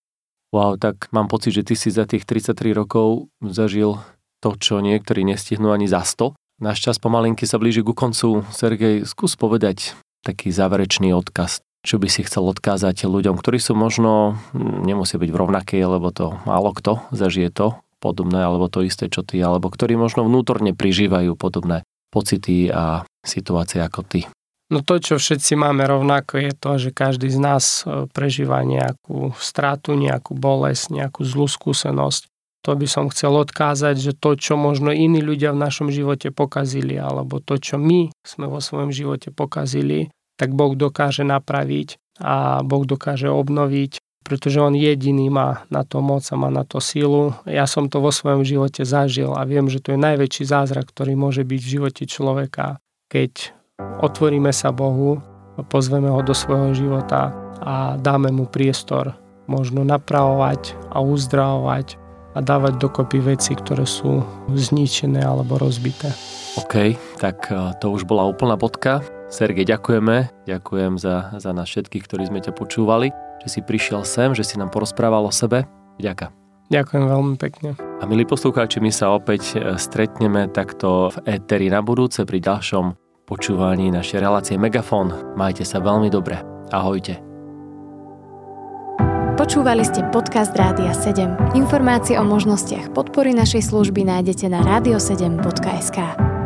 Wow, 0.51 0.75
tak 0.75 1.07
mám 1.15 1.31
pocit, 1.31 1.55
že 1.55 1.63
ty 1.63 1.79
si 1.79 1.95
za 1.95 2.03
tých 2.03 2.27
33 2.27 2.75
rokov 2.75 3.31
zažil 3.39 4.03
to, 4.43 4.59
čo 4.59 4.83
niektorí 4.83 5.23
nestihnú 5.23 5.71
ani 5.71 5.87
za 5.87 6.03
100. 6.03 6.35
Náš 6.59 6.83
čas 6.83 6.99
pomalinky 6.99 7.47
sa 7.47 7.63
blíži 7.63 7.87
ku 7.87 7.95
koncu. 7.95 8.43
Sergej, 8.51 9.07
skús 9.07 9.39
povedať 9.39 9.95
taký 10.27 10.51
záverečný 10.51 11.15
odkaz. 11.15 11.63
Čo 11.87 12.03
by 12.03 12.11
si 12.11 12.27
chcel 12.27 12.43
odkázať 12.51 13.07
ľuďom, 13.07 13.39
ktorí 13.39 13.63
sú 13.63 13.79
možno, 13.79 14.35
nemusí 14.59 15.15
byť 15.15 15.31
v 15.31 15.39
rovnakej, 15.39 15.83
lebo 15.87 16.11
to 16.11 16.35
málo 16.43 16.75
kto 16.75 17.07
zažije 17.15 17.55
to 17.55 17.79
podobné, 17.99 18.43
alebo 18.43 18.71
to 18.71 18.87
isté, 18.87 19.11
čo 19.11 19.27
ty, 19.27 19.43
alebo 19.43 19.69
ktorí 19.69 19.99
možno 19.99 20.25
vnútorne 20.25 20.73
prižívajú 20.73 21.35
podobné 21.35 21.85
pocity 22.09 22.73
a 22.73 23.05
situácie 23.23 23.83
ako 23.85 24.01
ty. 24.07 24.21
No 24.69 24.85
to, 24.85 25.01
čo 25.01 25.17
všetci 25.17 25.57
máme 25.57 25.89
rovnako, 25.89 26.45
je 26.45 26.53
to, 26.53 26.73
že 26.77 26.91
každý 26.93 27.33
z 27.33 27.41
nás 27.41 27.65
e, 27.89 28.05
prežíva 28.13 28.61
nejakú 28.69 29.33
stratu, 29.41 29.97
nejakú 29.97 30.37
bolesť, 30.37 30.93
nejakú 30.93 31.25
zlú 31.25 31.49
skúsenosť. 31.49 32.29
To 32.69 32.77
by 32.77 32.85
som 32.85 33.09
chcel 33.09 33.33
odkázať, 33.33 33.97
že 33.97 34.13
to, 34.13 34.37
čo 34.37 34.61
možno 34.61 34.93
iní 34.93 35.25
ľudia 35.25 35.57
v 35.57 35.63
našom 35.65 35.89
živote 35.89 36.29
pokazili, 36.29 37.01
alebo 37.01 37.41
to, 37.41 37.57
čo 37.57 37.81
my 37.81 38.13
sme 38.21 38.45
vo 38.45 38.61
svojom 38.61 38.93
živote 38.93 39.33
pokazili, 39.33 40.13
tak 40.37 40.53
Boh 40.53 40.77
dokáže 40.77 41.25
napraviť 41.25 41.97
a 42.21 42.61
Boh 42.61 42.85
dokáže 42.85 43.33
obnoviť, 43.33 44.05
pretože 44.29 44.61
On 44.61 44.77
jediný 44.77 45.33
má 45.33 45.65
na 45.73 45.89
to 45.89 46.05
moc 46.05 46.21
a 46.29 46.37
má 46.37 46.53
na 46.53 46.69
to 46.69 46.85
sílu. 46.85 47.33
Ja 47.49 47.65
som 47.65 47.89
to 47.89 48.05
vo 48.05 48.13
svojom 48.13 48.45
živote 48.45 48.85
zažil 48.85 49.33
a 49.33 49.49
viem, 49.49 49.73
že 49.73 49.81
to 49.81 49.97
je 49.97 50.05
najväčší 50.05 50.45
zázrak, 50.45 50.93
ktorý 50.93 51.17
môže 51.17 51.49
byť 51.49 51.61
v 51.65 51.73
živote 51.81 52.05
človeka, 52.05 52.77
keď 53.09 53.57
otvoríme 54.05 54.53
sa 54.53 54.69
Bohu, 54.69 55.25
pozveme 55.73 56.13
ho 56.13 56.21
do 56.21 56.37
svojho 56.37 56.77
života 56.77 57.33
a 57.65 57.97
dáme 57.97 58.29
mu 58.29 58.45
priestor 58.45 59.17
možno 59.49 59.81
napravovať 59.81 60.77
a 60.93 61.01
uzdravovať 61.01 61.97
a 62.37 62.45
dávať 62.45 62.77
dokopy 62.77 63.25
veci, 63.25 63.57
ktoré 63.57 63.89
sú 63.89 64.21
zničené 64.53 65.25
alebo 65.25 65.57
rozbité. 65.57 66.13
OK, 66.61 66.95
tak 67.17 67.49
e, 67.49 67.73
to 67.81 67.91
už 67.91 68.05
bola 68.05 68.29
úplná 68.29 68.55
bodka. 68.55 69.01
Sergej, 69.33 69.65
ďakujeme. 69.69 70.29
Ďakujem 70.45 71.01
za, 71.01 71.33
za 71.41 71.51
nás 71.57 71.67
všetkých, 71.67 72.05
ktorí 72.05 72.29
sme 72.29 72.45
ťa 72.45 72.53
počúvali, 72.53 73.11
že 73.45 73.49
si 73.49 73.61
prišiel 73.63 74.03
sem, 74.03 74.35
že 74.35 74.45
si 74.45 74.59
nám 74.59 74.71
porozprával 74.73 75.27
o 75.27 75.33
sebe. 75.33 75.67
Ďakujem. 75.99 76.33
Ďakujem 76.69 77.05
veľmi 77.09 77.35
pekne. 77.41 77.71
A 77.99 78.05
milí 78.05 78.29
poslucháči, 78.29 78.79
my 78.85 78.93
sa 78.93 79.17
opäť 79.17 79.57
e, 79.57 79.81
stretneme 79.81 80.53
takto 80.53 81.09
v 81.17 81.41
éteri 81.41 81.73
na 81.73 81.81
budúce 81.81 82.29
pri 82.29 82.45
ďalšom 82.45 82.93
počúvaní 83.25 83.89
našej 83.89 84.21
relácie 84.21 84.57
Megafón. 84.61 85.13
Majte 85.33 85.65
sa 85.65 85.81
veľmi 85.81 86.13
dobre. 86.13 86.41
Ahojte. 86.69 87.25
Počúvali 89.39 89.87
ste 89.87 90.03
podcast 90.11 90.53
Rádia 90.53 90.93
7. 90.93 91.55
Informácie 91.57 92.19
o 92.19 92.25
možnostiach 92.27 92.91
podpory 92.93 93.33
našej 93.33 93.71
služby 93.71 94.05
nájdete 94.05 94.51
na 94.51 94.61
radio7.sk. 94.67 96.38